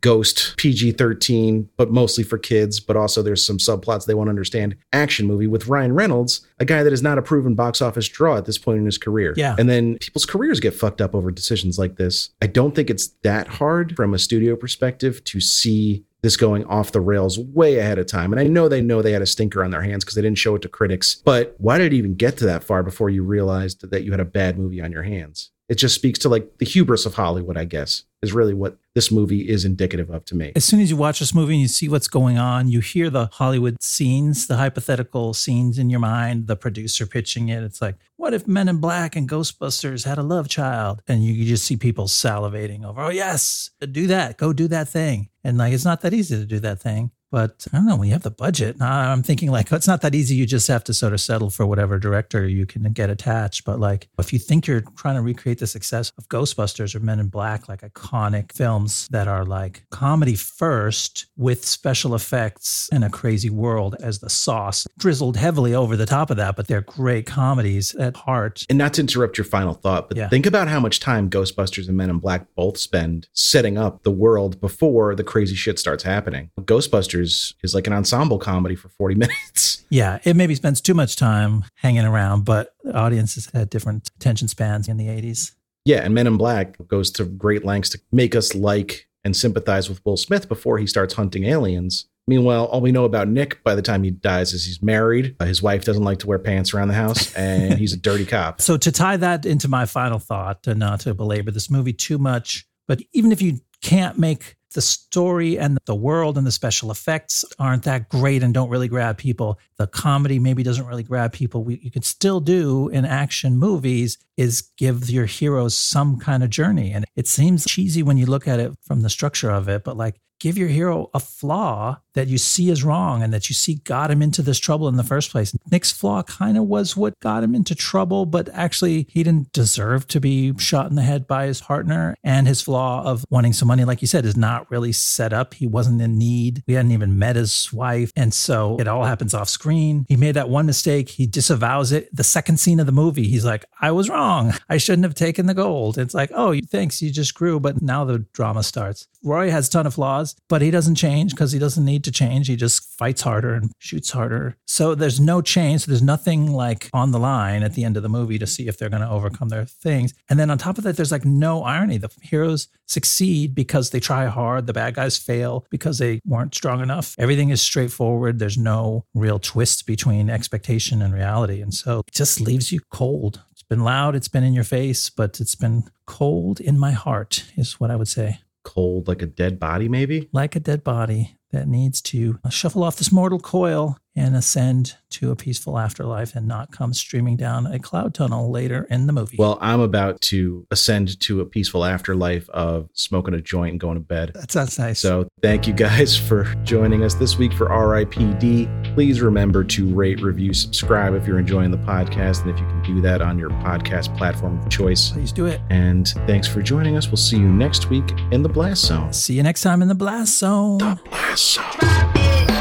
ghost 0.00 0.54
PG 0.56 0.92
13, 0.92 1.68
but 1.76 1.90
mostly 1.90 2.22
for 2.22 2.38
kids, 2.38 2.80
but 2.80 2.96
also 2.96 3.22
there's 3.22 3.44
some 3.44 3.58
subplots 3.58 4.06
they 4.06 4.14
won't 4.14 4.28
understand 4.28 4.76
action 4.92 5.26
movie 5.26 5.46
with 5.46 5.68
Ryan 5.68 5.94
Reynolds, 5.94 6.46
a 6.58 6.64
guy 6.64 6.82
that 6.82 6.92
is 6.92 7.02
not 7.02 7.18
a 7.18 7.22
proven 7.22 7.54
box 7.54 7.80
office 7.80 8.08
draw 8.08 8.36
at 8.36 8.44
this 8.44 8.58
point 8.58 8.78
in 8.78 8.86
his 8.86 8.98
career? 8.98 9.34
Yeah. 9.36 9.56
And 9.58 9.68
then 9.68 9.98
people's 9.98 10.26
careers 10.26 10.60
get 10.60 10.74
fucked 10.74 11.00
up 11.00 11.14
over 11.14 11.30
decisions 11.30 11.78
like 11.78 11.96
this. 11.96 12.30
I 12.42 12.46
don't 12.46 12.74
think 12.74 12.90
it's 12.90 13.08
that 13.22 13.48
hard 13.48 13.96
from 13.96 14.14
a 14.14 14.18
studio 14.18 14.56
perspective 14.56 15.24
to 15.24 15.40
see 15.40 16.04
this 16.24 16.36
going 16.36 16.64
off 16.64 16.90
the 16.90 17.00
rails 17.00 17.38
way 17.38 17.78
ahead 17.78 17.98
of 17.98 18.06
time. 18.06 18.32
And 18.32 18.40
I 18.40 18.44
know 18.44 18.66
they 18.66 18.80
know 18.80 19.02
they 19.02 19.12
had 19.12 19.22
a 19.22 19.26
stinker 19.26 19.62
on 19.62 19.70
their 19.70 19.82
hands 19.82 20.04
because 20.04 20.16
they 20.16 20.22
didn't 20.22 20.38
show 20.38 20.54
it 20.56 20.62
to 20.62 20.68
critics. 20.68 21.16
But 21.16 21.54
why 21.58 21.78
did 21.78 21.92
it 21.92 21.96
even 21.96 22.14
get 22.14 22.38
to 22.38 22.46
that 22.46 22.64
far 22.64 22.82
before 22.82 23.10
you 23.10 23.22
realized 23.22 23.88
that 23.88 24.02
you 24.04 24.10
had 24.10 24.20
a 24.20 24.24
bad 24.24 24.58
movie 24.58 24.80
on 24.80 24.90
your 24.90 25.02
hands? 25.02 25.50
It 25.68 25.76
just 25.76 25.94
speaks 25.94 26.18
to 26.20 26.28
like 26.28 26.58
the 26.58 26.66
hubris 26.66 27.06
of 27.06 27.14
Hollywood, 27.14 27.56
I 27.56 27.64
guess, 27.64 28.02
is 28.22 28.34
really 28.34 28.52
what 28.52 28.76
this 28.94 29.10
movie 29.10 29.48
is 29.48 29.64
indicative 29.64 30.10
of 30.10 30.24
to 30.26 30.34
me. 30.34 30.52
As 30.54 30.64
soon 30.64 30.80
as 30.80 30.90
you 30.90 30.96
watch 30.96 31.20
this 31.20 31.34
movie 31.34 31.54
and 31.54 31.62
you 31.62 31.68
see 31.68 31.88
what's 31.88 32.06
going 32.06 32.36
on, 32.36 32.68
you 32.68 32.80
hear 32.80 33.08
the 33.08 33.30
Hollywood 33.32 33.82
scenes, 33.82 34.46
the 34.46 34.56
hypothetical 34.56 35.32
scenes 35.32 35.78
in 35.78 35.88
your 35.88 36.00
mind, 36.00 36.48
the 36.48 36.56
producer 36.56 37.06
pitching 37.06 37.48
it. 37.48 37.62
It's 37.62 37.80
like, 37.80 37.96
what 38.16 38.34
if 38.34 38.46
Men 38.46 38.68
in 38.68 38.76
Black 38.76 39.16
and 39.16 39.28
Ghostbusters 39.28 40.04
had 40.04 40.18
a 40.18 40.22
love 40.22 40.48
child? 40.48 41.02
And 41.08 41.24
you, 41.24 41.44
just 41.46 41.64
see 41.64 41.76
people 41.76 42.06
salivating 42.06 42.84
over, 42.84 43.00
oh, 43.00 43.10
yes, 43.10 43.70
do 43.80 44.06
that, 44.08 44.36
go 44.36 44.52
do 44.52 44.68
that 44.68 44.88
thing. 44.88 45.30
And 45.42 45.56
like, 45.56 45.72
it's 45.72 45.84
not 45.84 46.02
that 46.02 46.12
easy 46.12 46.36
to 46.36 46.44
do 46.44 46.60
that 46.60 46.80
thing. 46.80 47.10
But 47.34 47.66
I 47.72 47.78
don't 47.78 47.86
know, 47.86 47.96
when 47.96 48.06
you 48.06 48.12
have 48.14 48.22
the 48.22 48.30
budget, 48.30 48.80
I'm 48.80 49.24
thinking 49.24 49.50
like, 49.50 49.72
it's 49.72 49.88
not 49.88 50.02
that 50.02 50.14
easy. 50.14 50.36
You 50.36 50.46
just 50.46 50.68
have 50.68 50.84
to 50.84 50.94
sort 50.94 51.12
of 51.12 51.20
settle 51.20 51.50
for 51.50 51.66
whatever 51.66 51.98
director 51.98 52.46
you 52.46 52.64
can 52.64 52.84
get 52.92 53.10
attached. 53.10 53.64
But 53.64 53.80
like, 53.80 54.06
if 54.20 54.32
you 54.32 54.38
think 54.38 54.68
you're 54.68 54.82
trying 54.96 55.16
to 55.16 55.20
recreate 55.20 55.58
the 55.58 55.66
success 55.66 56.12
of 56.16 56.28
Ghostbusters 56.28 56.94
or 56.94 57.00
Men 57.00 57.18
in 57.18 57.26
Black, 57.26 57.68
like 57.68 57.80
iconic 57.80 58.52
films 58.52 59.08
that 59.10 59.26
are 59.26 59.44
like 59.44 59.82
comedy 59.90 60.36
first 60.36 61.26
with 61.36 61.64
special 61.64 62.14
effects 62.14 62.88
and 62.92 63.02
a 63.02 63.10
crazy 63.10 63.50
world 63.50 63.96
as 64.00 64.20
the 64.20 64.30
sauce, 64.30 64.86
drizzled 64.96 65.36
heavily 65.36 65.74
over 65.74 65.96
the 65.96 66.06
top 66.06 66.30
of 66.30 66.36
that, 66.36 66.54
but 66.54 66.68
they're 66.68 66.82
great 66.82 67.26
comedies 67.26 67.96
at 67.96 68.14
heart. 68.16 68.64
And 68.68 68.78
not 68.78 68.94
to 68.94 69.00
interrupt 69.00 69.38
your 69.38 69.44
final 69.44 69.74
thought, 69.74 70.06
but 70.08 70.16
Yeah. 70.16 70.28
think 70.28 70.46
about 70.46 70.68
how 70.68 70.78
much 70.78 71.00
time 71.00 71.28
Ghostbusters 71.28 71.88
and 71.88 71.96
Men 71.96 72.10
in 72.10 72.18
Black 72.20 72.46
both 72.54 72.78
spend 72.78 73.26
setting 73.32 73.76
up 73.76 74.04
the 74.04 74.12
world 74.12 74.60
before 74.60 75.16
the 75.16 75.24
crazy 75.24 75.56
shit 75.56 75.80
starts 75.80 76.04
happening. 76.04 76.50
Ghostbusters 76.60 77.23
is 77.62 77.74
like 77.74 77.86
an 77.86 77.92
ensemble 77.92 78.38
comedy 78.38 78.74
for 78.76 78.88
40 78.88 79.14
minutes. 79.16 79.84
Yeah, 79.90 80.18
it 80.24 80.36
maybe 80.36 80.54
spends 80.54 80.80
too 80.80 80.94
much 80.94 81.16
time 81.16 81.64
hanging 81.76 82.04
around, 82.04 82.44
but 82.44 82.74
audiences 82.92 83.48
had 83.52 83.70
different 83.70 84.10
attention 84.16 84.48
spans 84.48 84.88
in 84.88 84.96
the 84.96 85.06
80s. 85.06 85.52
Yeah, 85.84 86.00
and 86.02 86.14
Men 86.14 86.26
in 86.26 86.36
Black 86.36 86.76
goes 86.88 87.10
to 87.12 87.24
great 87.24 87.64
lengths 87.64 87.90
to 87.90 88.00
make 88.10 88.34
us 88.34 88.54
like 88.54 89.08
and 89.22 89.36
sympathize 89.36 89.88
with 89.88 90.04
Will 90.04 90.16
Smith 90.16 90.48
before 90.48 90.78
he 90.78 90.86
starts 90.86 91.14
hunting 91.14 91.44
aliens. 91.44 92.06
Meanwhile, 92.26 92.66
all 92.66 92.80
we 92.80 92.92
know 92.92 93.04
about 93.04 93.28
Nick 93.28 93.62
by 93.62 93.74
the 93.74 93.82
time 93.82 94.02
he 94.02 94.10
dies 94.10 94.54
is 94.54 94.64
he's 94.64 94.82
married, 94.82 95.36
uh, 95.40 95.44
his 95.44 95.62
wife 95.62 95.84
doesn't 95.84 96.04
like 96.04 96.20
to 96.20 96.26
wear 96.26 96.38
pants 96.38 96.72
around 96.72 96.88
the 96.88 96.94
house, 96.94 97.34
and 97.34 97.74
he's 97.74 97.92
a 97.92 97.98
dirty 97.98 98.24
cop. 98.24 98.60
So 98.64 98.78
to 98.78 98.90
tie 98.90 99.18
that 99.18 99.44
into 99.44 99.68
my 99.68 99.84
final 99.84 100.18
thought, 100.18 100.66
and 100.66 100.80
not 100.80 101.00
to 101.00 101.12
belabor 101.12 101.50
this 101.50 101.70
movie 101.70 101.92
too 101.92 102.16
much, 102.16 102.66
but 102.88 103.02
even 103.12 103.30
if 103.30 103.42
you 103.42 103.60
can't 103.82 104.18
make 104.18 104.56
the 104.74 104.82
story 104.82 105.58
and 105.58 105.78
the 105.86 105.94
world 105.94 106.36
and 106.36 106.46
the 106.46 106.52
special 106.52 106.90
effects 106.90 107.44
aren't 107.58 107.84
that 107.84 108.08
great 108.08 108.42
and 108.42 108.52
don't 108.52 108.68
really 108.68 108.88
grab 108.88 109.16
people, 109.16 109.58
the 109.76 109.86
comedy 109.86 110.38
maybe 110.38 110.62
doesn't 110.62 110.86
really 110.86 111.02
grab 111.02 111.32
people. 111.32 111.64
We, 111.64 111.80
you 111.82 111.90
could 111.90 112.04
still 112.04 112.40
do 112.40 112.88
in 112.88 113.04
action 113.04 113.56
movies 113.56 114.18
is 114.36 114.62
give 114.76 115.08
your 115.08 115.26
heroes 115.26 115.76
some 115.76 116.18
kind 116.18 116.42
of 116.42 116.50
journey. 116.50 116.92
And 116.92 117.04
it 117.16 117.26
seems 117.26 117.64
cheesy 117.64 118.02
when 118.02 118.18
you 118.18 118.26
look 118.26 118.46
at 118.46 118.60
it 118.60 118.72
from 118.82 119.00
the 119.00 119.10
structure 119.10 119.50
of 119.50 119.68
it, 119.68 119.84
but 119.84 119.96
like 119.96 120.20
give 120.40 120.58
your 120.58 120.68
hero 120.68 121.08
a 121.14 121.20
flaw 121.20 122.00
that 122.14 122.28
you 122.28 122.38
see 122.38 122.70
is 122.70 122.84
wrong 122.84 123.22
and 123.22 123.32
that 123.32 123.48
you 123.48 123.54
see 123.54 123.76
got 123.84 124.10
him 124.10 124.22
into 124.22 124.42
this 124.42 124.58
trouble 124.58 124.88
in 124.88 124.96
the 124.96 125.04
first 125.04 125.30
place. 125.30 125.54
Nick's 125.70 125.92
flaw 125.92 126.22
kind 126.22 126.56
of 126.56 126.64
was 126.64 126.96
what 126.96 127.18
got 127.20 127.44
him 127.44 127.54
into 127.54 127.74
trouble, 127.74 128.26
but 128.26 128.48
actually 128.52 129.06
he 129.10 129.22
didn't 129.22 129.52
deserve 129.52 130.06
to 130.08 130.20
be 130.20 130.56
shot 130.58 130.88
in 130.88 130.96
the 130.96 131.02
head 131.02 131.26
by 131.26 131.46
his 131.46 131.60
partner. 131.60 132.16
And 132.24 132.46
his 132.46 132.62
flaw 132.62 133.04
of 133.04 133.24
wanting 133.30 133.52
some 133.52 133.68
money, 133.68 133.84
like 133.84 134.00
you 134.00 134.08
said, 134.08 134.24
is 134.24 134.36
not 134.36 134.70
really 134.70 134.92
set 134.92 135.32
up. 135.32 135.54
He 135.54 135.66
wasn't 135.66 136.00
in 136.00 136.18
need. 136.18 136.62
We 136.66 136.74
hadn't 136.74 136.92
even 136.92 137.18
met 137.18 137.36
his 137.36 137.72
wife. 137.72 138.12
And 138.16 138.32
so 138.32 138.76
it 138.78 138.88
all 138.88 139.04
happens 139.04 139.34
off 139.34 139.48
screen. 139.48 140.06
He 140.08 140.16
made 140.16 140.36
that 140.36 140.48
one 140.48 140.66
mistake. 140.66 141.08
He 141.10 141.26
disavows 141.26 141.92
it. 141.92 142.14
The 142.14 142.24
second 142.24 142.58
scene 142.58 142.80
of 142.80 142.86
the 142.86 142.92
movie, 142.92 143.28
he's 143.28 143.44
like, 143.44 143.64
I 143.80 143.90
was 143.90 144.08
wrong. 144.08 144.54
I 144.68 144.76
shouldn't 144.76 145.04
have 145.04 145.14
taken 145.14 145.46
the 145.46 145.54
gold. 145.54 145.98
It's 145.98 146.14
like, 146.14 146.30
oh, 146.34 146.58
thanks. 146.70 147.02
You 147.02 147.10
just 147.10 147.34
grew. 147.34 147.58
But 147.60 147.82
now 147.82 148.04
the 148.04 148.20
drama 148.32 148.62
starts. 148.62 149.08
Roy 149.22 149.50
has 149.50 149.68
a 149.68 149.70
ton 149.70 149.86
of 149.86 149.94
flaws, 149.94 150.36
but 150.48 150.62
he 150.62 150.70
doesn't 150.70 150.96
change 150.96 151.32
because 151.32 151.52
he 151.52 151.58
doesn't 151.58 151.84
need 151.84 152.03
to 152.04 152.12
change. 152.12 152.48
He 152.48 152.56
just 152.56 152.84
fights 152.98 153.22
harder 153.22 153.54
and 153.54 153.72
shoots 153.78 154.10
harder. 154.10 154.56
So 154.66 154.94
there's 154.94 155.20
no 155.20 155.40
change. 155.40 155.82
So 155.82 155.90
there's 155.90 156.02
nothing 156.02 156.52
like 156.52 156.90
on 156.92 157.10
the 157.10 157.18
line 157.18 157.62
at 157.62 157.74
the 157.74 157.84
end 157.84 157.96
of 157.96 158.02
the 158.02 158.08
movie 158.08 158.38
to 158.38 158.46
see 158.46 158.68
if 158.68 158.78
they're 158.78 158.88
going 158.88 159.02
to 159.02 159.10
overcome 159.10 159.48
their 159.48 159.64
things. 159.64 160.14
And 160.28 160.38
then 160.38 160.50
on 160.50 160.58
top 160.58 160.78
of 160.78 160.84
that, 160.84 160.96
there's 160.96 161.12
like 161.12 161.24
no 161.24 161.62
irony. 161.64 161.98
The 161.98 162.10
heroes 162.22 162.68
succeed 162.86 163.54
because 163.54 163.90
they 163.90 164.00
try 164.00 164.26
hard. 164.26 164.66
The 164.66 164.72
bad 164.72 164.94
guys 164.94 165.16
fail 165.16 165.66
because 165.70 165.98
they 165.98 166.20
weren't 166.26 166.54
strong 166.54 166.80
enough. 166.80 167.14
Everything 167.18 167.50
is 167.50 167.62
straightforward. 167.62 168.38
There's 168.38 168.58
no 168.58 169.04
real 169.14 169.38
twist 169.38 169.86
between 169.86 170.30
expectation 170.30 171.02
and 171.02 171.14
reality. 171.14 171.60
And 171.60 171.72
so 171.74 172.00
it 172.00 172.12
just 172.12 172.40
leaves 172.40 172.72
you 172.72 172.80
cold. 172.90 173.40
It's 173.52 173.62
been 173.62 173.84
loud, 173.84 174.14
it's 174.14 174.28
been 174.28 174.44
in 174.44 174.54
your 174.54 174.64
face, 174.64 175.10
but 175.10 175.40
it's 175.40 175.54
been 175.54 175.84
cold 176.06 176.60
in 176.60 176.78
my 176.78 176.90
heart, 176.92 177.44
is 177.56 177.80
what 177.80 177.90
I 177.90 177.96
would 177.96 178.08
say 178.08 178.40
Cold 178.62 179.08
like 179.08 179.22
a 179.22 179.26
dead 179.26 179.60
body, 179.60 179.88
maybe? 179.88 180.28
like 180.32 180.56
a 180.56 180.60
dead 180.60 180.82
body 180.82 181.36
that 181.54 181.68
needs 181.68 182.00
to 182.02 182.38
shuffle 182.50 182.84
off 182.84 182.96
this 182.96 183.12
mortal 183.12 183.38
coil 183.38 183.96
and 184.16 184.36
ascend 184.36 184.96
to 185.10 185.30
a 185.30 185.36
peaceful 185.36 185.78
afterlife 185.78 186.34
and 186.34 186.46
not 186.46 186.70
come 186.70 186.92
streaming 186.92 187.36
down 187.36 187.66
a 187.66 187.78
cloud 187.78 188.14
tunnel 188.14 188.50
later 188.50 188.86
in 188.90 189.06
the 189.06 189.12
movie. 189.12 189.36
Well, 189.38 189.58
I'm 189.60 189.80
about 189.80 190.20
to 190.22 190.66
ascend 190.70 191.18
to 191.20 191.40
a 191.40 191.44
peaceful 191.44 191.84
afterlife 191.84 192.48
of 192.50 192.88
smoking 192.94 193.34
a 193.34 193.40
joint 193.40 193.72
and 193.72 193.80
going 193.80 193.94
to 193.96 194.00
bed. 194.00 194.32
that 194.34 194.52
sounds 194.52 194.78
nice. 194.78 195.00
So, 195.00 195.28
thank 195.42 195.66
you 195.66 195.72
guys 195.72 196.16
for 196.16 196.44
joining 196.64 197.02
us 197.04 197.14
this 197.14 197.36
week 197.38 197.52
for 197.52 197.68
RIPD. 197.68 198.94
Please 198.94 199.20
remember 199.20 199.64
to 199.64 199.92
rate, 199.94 200.20
review, 200.20 200.52
subscribe 200.52 201.14
if 201.14 201.26
you're 201.26 201.38
enjoying 201.38 201.70
the 201.70 201.78
podcast, 201.78 202.42
and 202.42 202.50
if 202.50 202.58
you 202.60 202.66
can 202.66 202.82
do 202.82 203.00
that 203.00 203.20
on 203.20 203.38
your 203.38 203.50
podcast 203.50 204.16
platform 204.16 204.58
of 204.60 204.68
choice. 204.68 205.10
please 205.10 205.32
do 205.32 205.46
it. 205.46 205.60
And 205.70 206.08
thanks 206.26 206.46
for 206.46 206.62
joining 206.62 206.96
us. 206.96 207.08
We'll 207.08 207.16
see 207.16 207.38
you 207.38 207.48
next 207.48 207.90
week 207.90 208.12
in 208.30 208.42
the 208.42 208.48
Blast 208.48 208.84
Zone. 208.84 209.12
See 209.12 209.34
you 209.34 209.42
next 209.42 209.62
time 209.62 209.82
in 209.82 209.88
the 209.88 209.94
blast 209.94 210.38
zone. 210.38 210.78
The 210.78 210.98
Blast 211.04 211.54
Zone. 211.54 212.60